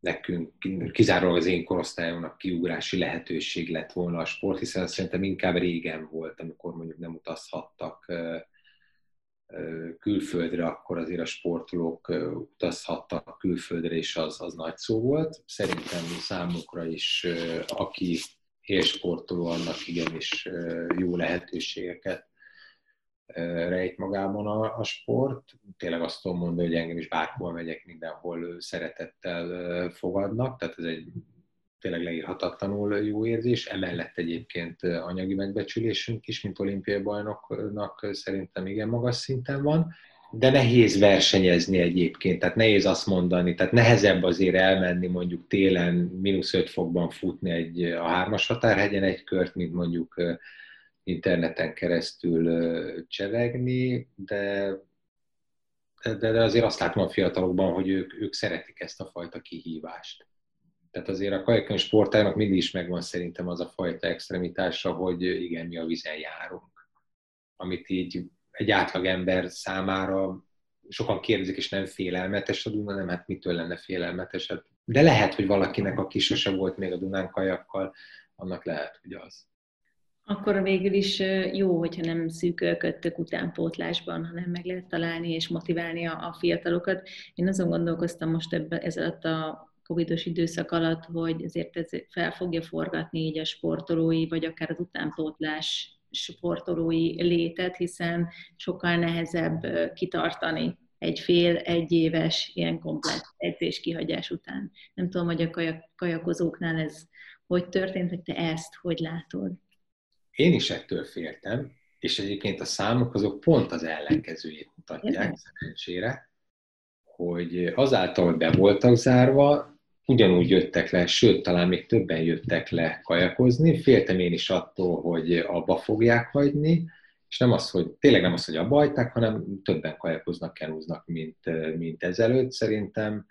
nekünk, 0.00 0.52
kizárólag 0.92 1.36
az 1.36 1.46
én 1.46 1.64
korosztályomnak 1.64 2.38
kiugrási 2.38 2.98
lehetőség 2.98 3.70
lett 3.70 3.92
volna 3.92 4.18
a 4.18 4.24
sport, 4.24 4.58
hiszen 4.58 4.82
azt 4.82 4.94
szerintem 4.94 5.22
inkább 5.22 5.56
régen 5.56 6.08
volt, 6.10 6.40
amikor 6.40 6.74
mondjuk 6.74 6.98
nem 6.98 7.14
utazhattak 7.14 8.12
külföldre, 9.98 10.66
akkor 10.66 10.98
azért 10.98 11.20
a 11.20 11.24
sportolók 11.24 12.08
utazhattak 12.34 13.38
külföldre, 13.38 13.94
és 13.94 14.16
az, 14.16 14.40
az 14.40 14.54
nagy 14.54 14.76
szó 14.76 15.00
volt. 15.00 15.42
Szerintem 15.46 16.04
számukra 16.20 16.84
is, 16.84 17.26
aki 17.66 18.18
élsportoló, 18.60 19.46
annak 19.46 19.86
igenis 19.86 20.48
jó 20.96 21.16
lehetőségeket 21.16 22.28
rejt 23.68 23.96
magában 23.96 24.46
a, 24.46 24.78
a 24.78 24.84
sport. 24.84 25.42
Tényleg 25.76 26.02
azt 26.02 26.22
tudom 26.22 26.38
mondani, 26.38 26.68
hogy 26.68 26.76
engem 26.76 26.98
is 26.98 27.08
bárhol 27.08 27.52
megyek, 27.52 27.84
mindenhol 27.86 28.60
szeretettel 28.60 29.90
fogadnak, 29.90 30.58
tehát 30.58 30.78
ez 30.78 30.84
egy 30.84 31.08
tényleg 31.80 32.02
leírhatatlanul 32.02 32.96
jó 32.96 33.26
érzés. 33.26 33.66
Emellett 33.66 34.16
egyébként 34.16 34.82
anyagi 34.82 35.34
megbecsülésünk 35.34 36.26
is, 36.26 36.42
mint 36.42 36.58
olimpiai 36.58 37.02
bajnoknak 37.02 38.08
szerintem 38.12 38.66
igen 38.66 38.88
magas 38.88 39.16
szinten 39.16 39.62
van. 39.62 39.94
De 40.30 40.50
nehéz 40.50 40.98
versenyezni 40.98 41.78
egyébként, 41.78 42.38
tehát 42.38 42.56
nehéz 42.56 42.86
azt 42.86 43.06
mondani, 43.06 43.54
tehát 43.54 43.72
nehezebb 43.72 44.22
azért 44.22 44.54
elmenni 44.54 45.06
mondjuk 45.06 45.46
télen 45.46 45.94
mínusz 45.94 46.54
5 46.54 46.70
fokban 46.70 47.10
futni 47.10 47.50
egy, 47.50 47.82
a 47.82 48.06
hármas 48.06 48.46
határhegyen 48.46 49.02
egy 49.02 49.24
kört, 49.24 49.54
mint 49.54 49.72
mondjuk 49.72 50.14
interneten 51.06 51.74
keresztül 51.74 53.06
csevegni, 53.06 54.08
de, 54.14 54.74
de, 56.02 56.14
de 56.14 56.42
azért 56.42 56.64
azt 56.64 56.80
látom 56.80 57.02
a 57.02 57.08
fiatalokban, 57.08 57.72
hogy 57.72 57.88
ők, 57.88 58.14
ők 58.14 58.32
szeretik 58.32 58.80
ezt 58.80 59.00
a 59.00 59.10
fajta 59.12 59.40
kihívást. 59.40 60.26
Tehát 60.90 61.08
azért 61.08 61.32
a 61.32 61.42
kajakön 61.42 61.76
sportágnak 61.76 62.34
mindig 62.34 62.56
is 62.56 62.70
megvan 62.70 63.00
szerintem 63.00 63.48
az 63.48 63.60
a 63.60 63.68
fajta 63.68 64.06
extremitása, 64.06 64.92
hogy 64.92 65.22
igen, 65.22 65.66
mi 65.66 65.76
a 65.76 65.84
vizen 65.84 66.18
járunk. 66.18 66.88
Amit 67.56 67.88
így 67.88 68.24
egy 68.50 68.70
átlagember 68.70 69.50
számára 69.50 70.44
sokan 70.88 71.20
kérdezik, 71.20 71.56
és 71.56 71.68
nem 71.68 71.86
félelmetes 71.86 72.66
a 72.66 72.70
Duna, 72.70 72.94
nem, 72.94 73.08
hát 73.08 73.26
mitől 73.26 73.54
lenne 73.54 73.76
félelmetes? 73.76 74.48
Hát, 74.48 74.64
de 74.84 75.02
lehet, 75.02 75.34
hogy 75.34 75.46
valakinek, 75.46 75.98
aki 75.98 76.18
sose 76.18 76.50
volt 76.50 76.76
még 76.76 76.92
a 76.92 76.96
Dunán 76.96 77.30
kajakkal, 77.30 77.94
annak 78.34 78.64
lehet, 78.64 78.98
hogy 79.02 79.12
az. 79.12 79.46
Akkor 80.28 80.62
végül 80.62 80.92
is 80.92 81.22
jó, 81.52 81.78
hogyha 81.78 82.04
nem 82.04 82.28
szűkölködtök 82.28 83.18
utánpótlásban, 83.18 84.26
hanem 84.26 84.50
meg 84.50 84.64
lehet 84.64 84.86
találni 84.86 85.32
és 85.32 85.48
motiválni 85.48 86.06
a, 86.06 86.12
a 86.12 86.36
fiatalokat. 86.38 87.08
Én 87.34 87.48
azon 87.48 87.68
gondolkoztam 87.68 88.30
most 88.30 88.52
ebben, 88.52 88.78
ez 88.78 88.96
alatt 88.96 89.24
a 89.24 89.68
covidos 89.84 90.24
időszak 90.26 90.70
alatt, 90.70 91.04
hogy 91.04 91.44
azért 91.44 91.76
ez 91.76 91.88
fel 92.08 92.30
fogja 92.30 92.62
forgatni 92.62 93.20
így 93.20 93.38
a 93.38 93.44
sportolói, 93.44 94.28
vagy 94.28 94.44
akár 94.44 94.70
az 94.70 94.80
utánpótlás 94.80 95.98
sportolói 96.10 97.22
létet, 97.22 97.76
hiszen 97.76 98.28
sokkal 98.56 98.96
nehezebb 98.96 99.66
kitartani 99.94 100.78
egy 100.98 101.20
fél, 101.20 101.56
egy 101.56 101.92
éves 101.92 102.50
ilyen 102.54 102.78
komplet 102.78 103.22
edzés 103.36 103.80
kihagyás 103.80 104.30
után. 104.30 104.70
Nem 104.94 105.10
tudom, 105.10 105.26
hogy 105.26 105.42
a 105.42 105.50
kajak, 105.50 105.90
kajakozóknál 105.96 106.76
ez 106.76 107.02
hogy 107.46 107.68
történt, 107.68 108.10
hogy 108.10 108.22
te 108.22 108.34
ezt 108.34 108.74
hogy 108.74 108.98
látod? 108.98 109.52
Én 110.36 110.52
is 110.52 110.70
ettől 110.70 111.04
féltem, 111.04 111.72
és 111.98 112.18
egyébként 112.18 112.60
a 112.60 112.64
számok 112.64 113.14
azok 113.14 113.40
pont 113.40 113.72
az 113.72 113.84
ellenkezőjét 113.84 114.70
mutatják, 114.74 115.34
szerencsére, 115.36 116.30
hogy 117.04 117.66
azáltal, 117.66 118.24
hogy 118.24 118.36
be 118.36 118.50
voltak 118.50 118.96
zárva, 118.96 119.74
ugyanúgy 120.06 120.50
jöttek 120.50 120.90
le, 120.90 121.06
sőt, 121.06 121.42
talán 121.42 121.68
még 121.68 121.86
többen 121.86 122.22
jöttek 122.22 122.68
le 122.68 123.00
kajakozni. 123.04 123.82
Féltem 123.82 124.18
én 124.18 124.32
is 124.32 124.50
attól, 124.50 125.00
hogy 125.00 125.38
abba 125.38 125.76
fogják 125.76 126.28
hagyni, 126.28 126.90
és 127.28 127.38
nem 127.38 127.52
az, 127.52 127.70
hogy 127.70 127.90
tényleg 127.90 128.22
nem 128.22 128.32
az, 128.32 128.44
hogy 128.44 128.56
abba 128.56 128.76
hagyták, 128.76 129.12
hanem 129.12 129.62
többen 129.64 129.96
kajakoznak, 129.96 130.54
kenúznak, 130.54 131.06
mint, 131.06 131.76
mint 131.76 132.02
ezelőtt. 132.02 132.50
Szerintem 132.50 133.26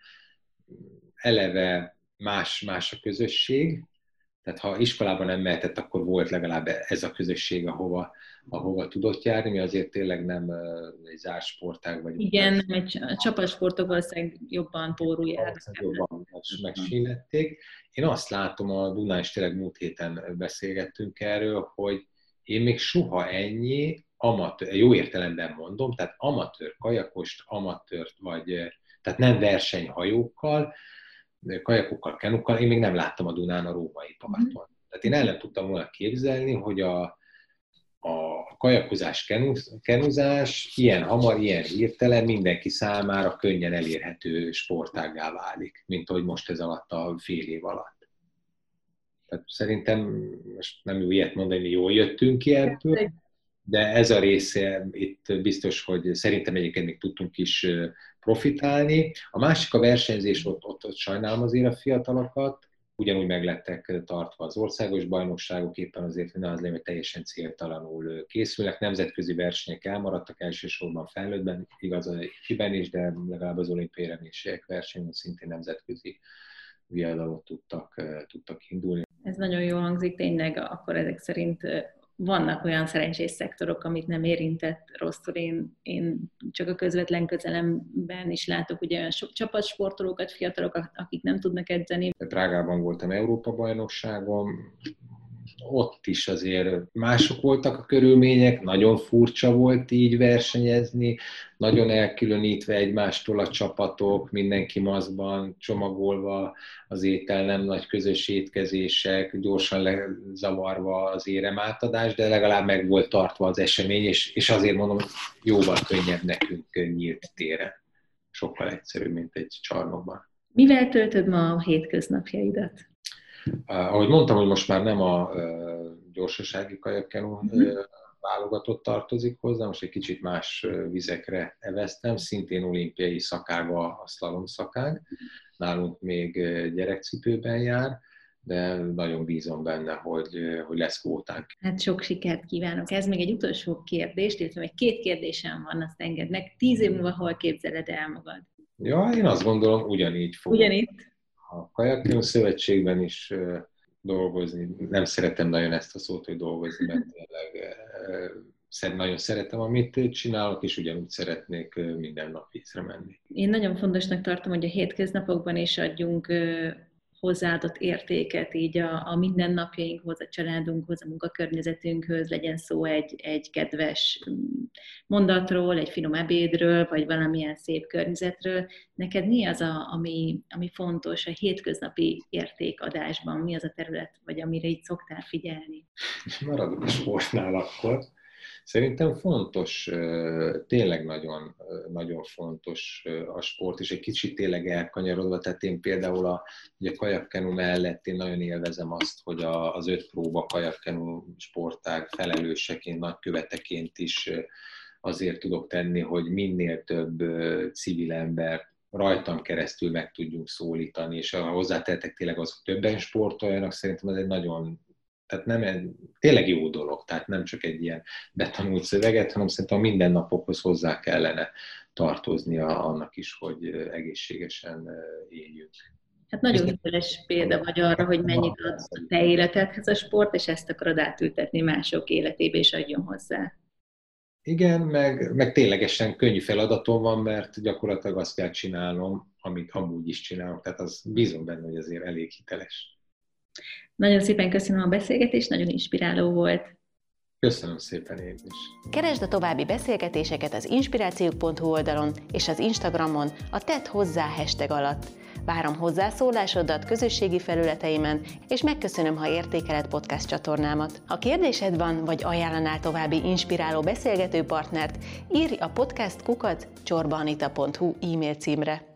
eleve 1.16 1.98
más, 2.18 2.62
más 2.62 2.94
a 2.94 2.98
közösség, 3.02 3.84
tehát 4.46 4.60
ha 4.60 4.78
iskolában 4.78 5.26
nem 5.26 5.42
mehetett, 5.42 5.78
akkor 5.78 6.04
volt 6.04 6.30
legalább 6.30 6.68
ez 6.68 7.04
a 7.04 7.12
közösség, 7.12 7.68
ahova, 7.68 8.12
ahova 8.50 8.88
tudott 8.88 9.24
járni, 9.24 9.50
mi 9.50 9.60
azért 9.60 9.90
tényleg 9.90 10.26
nem 10.26 10.52
egy 11.04 11.18
zárt 11.18 11.46
sportág 11.46 12.04
vagy. 12.04 12.20
Igen, 12.20 12.64
egy 12.68 13.00
csapatsportok 13.18 13.88
valószínűleg 13.88 14.38
jobban 14.48 14.96
pórul 14.96 15.30
járnak. 15.30 15.62
Jobban 15.72 16.28
megsínlették. 16.62 17.64
Én 17.92 18.06
azt 18.06 18.30
látom, 18.30 18.70
a 18.70 18.94
Dunán 18.94 19.20
is 19.20 19.32
tényleg 19.32 19.56
múlt 19.56 19.78
héten 19.78 20.36
beszélgettünk 20.38 21.20
erről, 21.20 21.72
hogy 21.76 22.08
én 22.44 22.62
még 22.62 22.80
soha 22.80 23.30
ennyi 23.30 24.06
amatőr, 24.18 24.74
jó 24.74 24.94
értelemben 24.94 25.54
mondom, 25.58 25.92
tehát 25.94 26.16
amatőr 26.18 26.76
kajakost, 26.78 27.44
amatőrt 27.46 28.16
vagy, 28.20 28.44
tehát 29.02 29.20
nem 29.20 29.40
versenyhajókkal, 29.40 30.74
kajakokkal, 31.64 32.16
kenukkal, 32.16 32.58
én 32.58 32.68
még 32.68 32.80
nem 32.80 32.96
láttam 32.96 33.28
a 33.28 33.32
Dunán 33.32 33.66
a 33.66 33.72
római 33.72 34.16
parton. 34.18 34.68
Mm. 34.70 34.76
Tehát 34.90 35.06
én 35.06 35.14
el 35.14 35.24
nem 35.24 35.38
tudtam 35.38 35.68
volna 35.68 35.90
képzelni, 35.90 36.54
hogy 36.54 36.82
a, 36.82 37.02
a 38.00 38.56
kajakozás, 38.58 39.26
kenuz, 39.26 39.78
kenuzás 39.82 40.74
ilyen 40.76 41.04
hamar, 41.04 41.40
ilyen 41.40 41.64
hirtelen 41.64 42.24
mindenki 42.24 42.70
számára 42.70 43.36
könnyen 43.36 43.74
elérhető 43.74 44.52
sportággá 44.52 45.32
válik, 45.32 45.84
mint 45.86 46.10
ahogy 46.10 46.24
most 46.24 46.50
ez 46.50 46.60
alatt 46.60 46.92
a 46.92 47.16
fél 47.18 47.48
év 47.48 47.66
alatt. 47.66 48.08
Tehát 49.28 49.46
szerintem, 49.48 50.00
most 50.56 50.84
nem 50.84 51.02
jó 51.02 51.12
ilyet 51.12 51.36
mondani, 51.36 51.70
jól 51.70 51.92
jöttünk 51.92 52.38
ki 52.38 52.56
ebből, 52.56 53.12
de 53.68 53.80
ez 53.80 54.12
a 54.12 54.20
része 54.20 54.88
itt 54.92 55.42
biztos, 55.42 55.84
hogy 55.84 56.14
szerintem 56.14 56.56
egyébként 56.56 56.86
még 56.86 57.00
tudtunk 57.00 57.38
is 57.38 57.68
profitálni. 58.20 59.12
A 59.32 59.40
másik 59.40 59.74
a 59.74 59.80
versenyzés, 59.80 60.46
ott, 60.46 60.64
ott, 60.64 60.86
ott 60.86 60.96
sajnálom 60.96 61.42
azért 61.42 61.74
a 61.74 61.76
fiatalokat, 61.76 62.68
ugyanúgy 62.96 63.26
meglettek 63.26 64.02
tartva 64.06 64.46
az 64.46 64.58
országos 64.58 65.06
bajnokságok, 65.06 65.78
éppen 65.78 66.04
azért, 66.04 66.32
hogy 66.32 66.44
az 66.44 66.62
hogy 66.62 66.82
teljesen 66.82 67.24
céltalanul 67.24 68.26
készülnek. 68.26 68.80
Nemzetközi 68.80 69.34
versenyek 69.34 69.86
elmaradtak 69.86 70.42
elsősorban 70.42 71.08
felnőttben, 71.08 71.68
igaz 71.80 72.08
az 72.08 72.18
ifiben 72.20 72.74
is, 72.74 72.90
de 72.90 73.14
legalább 73.28 73.58
az 73.58 73.70
olimpiai 73.70 74.08
reménységek 74.08 74.66
versenyen 74.66 75.12
szintén 75.12 75.48
nemzetközi 75.48 76.20
viadalot 76.88 77.44
tudtak, 77.44 78.02
tudtak 78.28 78.70
indulni. 78.70 79.04
Ez 79.24 79.36
nagyon 79.36 79.64
jó 79.64 79.78
hangzik, 79.78 80.16
tényleg 80.16 80.58
akkor 80.58 80.96
ezek 80.96 81.20
szerint 81.20 81.62
vannak 82.16 82.64
olyan 82.64 82.86
szerencsés 82.88 83.32
szektorok, 83.32 83.84
amit 83.84 84.08
nem 84.08 84.24
érintett 84.24 84.84
rosszul. 84.98 85.34
Én, 85.34 85.78
én 85.82 86.32
csak 86.52 86.68
a 86.68 86.76
közvetlen 86.76 87.26
közelemben 87.26 88.32
is 88.32 88.48
látok 88.48 88.82
ugye 88.82 88.98
olyan 88.98 89.12
sok 89.12 89.32
csapatsportolókat, 89.32 90.32
fiatalok, 90.32 90.90
akik 90.94 91.24
nem 91.24 91.40
tudnak 91.40 91.70
edzeni. 91.70 92.10
Prágában 92.28 92.82
voltam 92.82 93.12
Európa-bajnokságon, 93.12 94.48
ott 95.72 96.06
is 96.06 96.28
azért 96.28 96.94
mások 96.94 97.42
voltak 97.42 97.78
a 97.78 97.86
körülmények, 97.86 98.62
nagyon 98.62 98.98
furcsa 98.98 99.52
volt 99.52 99.92
így 99.92 100.18
versenyezni, 100.18 101.18
nagyon 101.58 101.90
elkülönítve 101.90 102.74
egymástól 102.74 103.40
a 103.40 103.48
csapatok, 103.48 104.32
mindenki 104.32 104.80
maszkban, 104.80 105.56
csomagolva 105.60 106.56
az 106.88 107.04
étel, 107.04 107.46
nem 107.46 107.62
nagy 107.62 107.88
közös 107.88 108.28
étkezések, 108.28 109.38
gyorsan 109.40 109.82
lezavarva 109.82 111.04
az 111.04 111.28
éremátadás, 111.28 112.16
de 112.16 112.28
legalább 112.28 112.66
meg 112.66 112.88
volt 112.88 113.10
tartva 113.10 113.48
az 113.48 113.60
esemény, 113.60 114.04
és, 114.04 114.34
és 114.34 114.50
azért 114.50 114.76
mondom, 114.76 114.98
jóval 115.44 115.78
könnyebb 115.88 116.24
nekünk 116.24 116.96
nyílt 116.96 117.32
téren. 117.36 117.72
sokkal 118.32 118.70
egyszerűbb, 118.70 119.14
mint 119.14 119.36
egy 119.36 119.58
csarnokban. 119.62 120.30
Mivel 120.54 120.90
töltöd 120.90 121.28
ma 121.28 121.52
a 121.52 121.62
hétköznapjaidat? 121.62 122.94
Ahogy 123.66 124.08
mondtam, 124.08 124.38
hogy 124.38 124.48
most 124.48 124.68
már 124.68 124.84
nem 124.84 125.02
a 125.02 125.32
gyorsasági 126.14 126.80
kajakkenú 126.80 127.40
mm-hmm. 127.46 127.76
válogatott 128.20 128.84
tartozik 128.84 129.38
hozzá, 129.40 129.66
most 129.66 129.84
egy 129.84 129.90
kicsit 129.90 130.22
más 130.22 130.68
vizekre 130.92 131.58
eveztem, 131.60 132.18
szintén 132.18 132.64
olimpiai 132.64 133.20
szakága 133.20 133.80
a 133.80 134.08
slalom 134.08 134.46
szakág, 134.46 135.02
nálunk 135.58 136.00
még 136.00 136.34
gyerekcipőben 136.74 137.62
jár, 137.62 138.00
de 138.42 138.76
nagyon 138.76 139.26
bízom 139.26 139.64
benne, 139.64 139.94
hogy, 139.94 140.38
hogy 140.68 140.78
lesz 140.78 141.02
kvótánk. 141.02 141.46
Hát 141.60 141.82
sok 141.82 142.02
sikert 142.02 142.46
kívánok. 142.46 142.92
Ez 142.92 143.08
még 143.08 143.20
egy 143.20 143.32
utolsó 143.32 143.84
kérdés, 143.84 144.40
illetve 144.40 144.62
egy 144.62 144.74
két 144.74 145.00
kérdésem 145.00 145.64
van, 145.72 145.82
azt 145.82 146.02
engednek. 146.02 146.56
Tíz 146.58 146.80
év 146.80 146.92
múlva 146.92 147.16
hol 147.16 147.36
képzeled 147.36 147.90
el 147.90 148.10
magad? 148.10 148.42
Ja, 148.78 149.10
én 149.16 149.26
azt 149.26 149.44
gondolom, 149.44 149.90
ugyanígy 149.90 150.36
fogok. 150.36 150.58
Ugyanitt? 150.58 151.15
A 151.50 151.72
Kajakkino 151.72 152.22
Szövetségben 152.22 153.02
is 153.02 153.34
dolgozni. 154.02 154.76
Nem 154.90 155.06
szeretem 155.06 155.50
nagyon 155.50 155.72
ezt 155.74 155.96
a 155.96 156.00
szót, 156.00 156.26
hogy 156.26 156.38
dolgozni, 156.38 156.86
mert 156.86 157.06
tényleg 157.12 158.98
nagyon 158.98 159.18
szeretem, 159.18 159.60
amit 159.60 160.12
csinálok, 160.12 160.64
és 160.64 160.78
ugyanúgy 160.78 161.10
szeretnék 161.10 161.74
minden 161.76 162.32
nap 162.32 162.48
észremenni. 162.52 163.20
Én 163.34 163.50
nagyon 163.50 163.76
fontosnak 163.76 164.22
tartom, 164.22 164.52
hogy 164.52 164.66
a 164.66 164.70
hétköznapokban 164.70 165.56
is 165.56 165.78
adjunk 165.78 166.34
hozzáadott 167.26 167.78
értéket 167.78 168.54
így 168.54 168.78
a, 168.78 169.08
a 169.08 169.16
mindennapjainkhoz, 169.16 170.22
a 170.22 170.28
családunkhoz, 170.28 171.04
a 171.04 171.08
munkakörnyezetünkhöz, 171.08 172.30
legyen 172.30 172.58
szó 172.58 172.86
egy, 172.86 173.16
egy 173.18 173.50
kedves 173.50 174.24
mm, 174.30 174.64
mondatról, 175.08 175.78
egy 175.78 175.90
finom 175.90 176.14
ebédről, 176.14 176.88
vagy 176.90 177.06
valamilyen 177.06 177.56
szép 177.56 177.88
környezetről. 177.88 178.68
Neked 178.94 179.28
mi 179.28 179.46
az, 179.46 179.62
a, 179.62 179.92
ami, 179.92 180.40
ami 180.50 180.70
fontos 180.74 181.26
a 181.26 181.32
hétköznapi 181.32 182.26
értékadásban? 182.30 183.40
Mi 183.40 183.56
az 183.56 183.64
a 183.64 183.74
terület, 183.76 184.12
vagy 184.26 184.42
amire 184.42 184.68
így 184.68 184.84
szoktál 184.84 185.22
figyelni? 185.22 185.88
Maradok 186.46 186.84
a 186.84 186.88
sportnál 186.88 187.56
akkor. 187.56 188.04
Szerintem 188.66 189.14
fontos, 189.14 189.90
tényleg 190.68 191.06
nagyon, 191.06 191.56
nagyon 191.92 192.24
fontos 192.24 193.06
a 193.34 193.42
sport, 193.42 193.80
és 193.80 193.92
egy 193.92 194.00
kicsit 194.00 194.36
tényleg 194.36 194.68
elkanyarodva, 194.68 195.38
tehát 195.38 195.64
én 195.64 195.82
például 195.82 196.26
a, 196.26 196.44
ugye 196.78 196.92
a 196.92 196.96
kajakkenu 196.96 197.52
mellett 197.52 198.08
én 198.08 198.16
nagyon 198.16 198.42
élvezem 198.42 198.92
azt, 198.92 199.20
hogy 199.24 199.42
a, 199.42 199.76
az 199.76 199.88
öt 199.88 200.10
próba 200.10 200.46
kajakkenu 200.46 201.24
sportág 201.38 202.08
felelőseként, 202.08 203.00
nagyköveteként 203.00 203.98
is 203.98 204.32
azért 205.02 205.40
tudok 205.40 205.68
tenni, 205.68 206.00
hogy 206.00 206.26
minél 206.32 206.84
több 206.84 207.24
civil 207.74 208.12
ember 208.12 208.62
rajtam 208.90 209.42
keresztül 209.42 209.92
meg 209.92 210.12
tudjunk 210.12 210.50
szólítani, 210.50 211.18
és 211.18 211.32
ha 211.32 211.50
hozzátettek 211.50 212.14
tényleg 212.14 212.40
azok 212.40 212.62
többen 212.64 212.98
sportoljanak, 212.98 213.72
szerintem 213.72 214.10
ez 214.10 214.16
egy 214.16 214.28
nagyon 214.28 214.80
tehát 215.36 215.60
nem 215.60 215.64
egy, 215.64 215.90
tényleg 216.20 216.48
jó 216.48 216.70
dolog, 216.70 217.04
tehát 217.04 217.28
nem 217.28 217.44
csak 217.44 217.64
egy 217.64 217.82
ilyen 217.82 218.04
betanult 218.34 218.84
szöveget, 218.84 219.32
hanem 219.32 219.48
szerintem 219.48 219.78
a 219.78 219.82
mindennapokhoz 219.82 220.62
hozzá 220.62 221.00
kellene 221.00 221.50
tartoznia 221.94 222.84
annak 222.84 223.18
is, 223.18 223.36
hogy 223.40 223.66
egészségesen 223.92 224.90
éljünk. 225.30 225.70
Hát 226.30 226.42
nagyon 226.42 226.66
hiteles 226.66 227.24
példa 227.28 227.64
vagy 227.64 227.80
arra, 227.80 228.06
hogy 228.06 228.24
mennyit 228.24 228.62
ad 228.62 228.80
a 228.80 229.06
te 229.08 229.26
életedhez 229.26 229.88
a 229.88 229.94
sport, 229.94 230.34
és 230.34 230.48
ezt 230.48 230.70
akarod 230.70 231.00
átültetni 231.00 231.62
mások 231.62 232.10
életébe, 232.10 232.58
és 232.58 232.74
adjon 232.74 233.02
hozzá. 233.02 233.54
Igen, 234.44 234.82
meg, 234.82 235.36
meg 235.36 235.52
ténylegesen 235.52 236.16
könnyű 236.16 236.40
feladatom 236.40 237.02
van, 237.02 237.20
mert 237.22 237.62
gyakorlatilag 237.62 238.18
azt 238.18 238.36
kell 238.36 238.50
csinálnom, 238.50 239.34
amit 239.40 239.72
amúgy 239.72 240.08
is 240.08 240.22
csinálok, 240.22 240.62
tehát 240.62 240.80
az 240.80 241.02
bízom 241.06 241.46
benne, 241.46 241.66
hogy 241.66 241.78
azért 241.78 242.04
elég 242.04 242.32
hiteles. 242.32 242.95
Nagyon 243.96 244.22
szépen 244.22 244.50
köszönöm 244.50 244.82
a 244.82 244.88
beszélgetést, 244.88 245.50
nagyon 245.50 245.68
inspiráló 245.68 246.32
volt. 246.32 246.76
Köszönöm 247.40 247.78
szépen 247.78 248.18
én 248.18 248.34
is. 248.34 248.90
Keresd 248.90 249.22
a 249.22 249.28
további 249.28 249.66
beszélgetéseket 249.66 250.54
az 250.54 250.70
inspirációk.hu 250.70 251.68
oldalon 251.68 252.12
és 252.32 252.48
az 252.48 252.60
Instagramon 252.60 253.32
a 253.52 253.64
Tedd 253.64 253.88
hozzá 253.88 254.28
hashtag 254.28 254.72
alatt. 254.72 255.06
Várom 255.46 255.76
hozzászólásodat 255.76 256.86
közösségi 256.86 257.40
felületeimen, 257.40 258.22
és 258.48 258.62
megköszönöm, 258.62 259.16
ha 259.16 259.30
értékeled 259.30 259.88
podcast 259.88 260.28
csatornámat. 260.28 261.02
Ha 261.08 261.18
kérdésed 261.18 261.78
van, 261.78 262.06
vagy 262.06 262.24
ajánlanál 262.24 262.80
további 262.80 263.22
inspiráló 263.26 263.82
beszélgető 263.82 264.44
partnert, 264.44 265.04
írj 265.34 265.56
a 265.56 265.70
podcast 265.70 266.24
kukat 266.24 266.68
csorbanita.hu 266.84 267.96
e-mail 268.02 268.36
címre. 268.36 268.94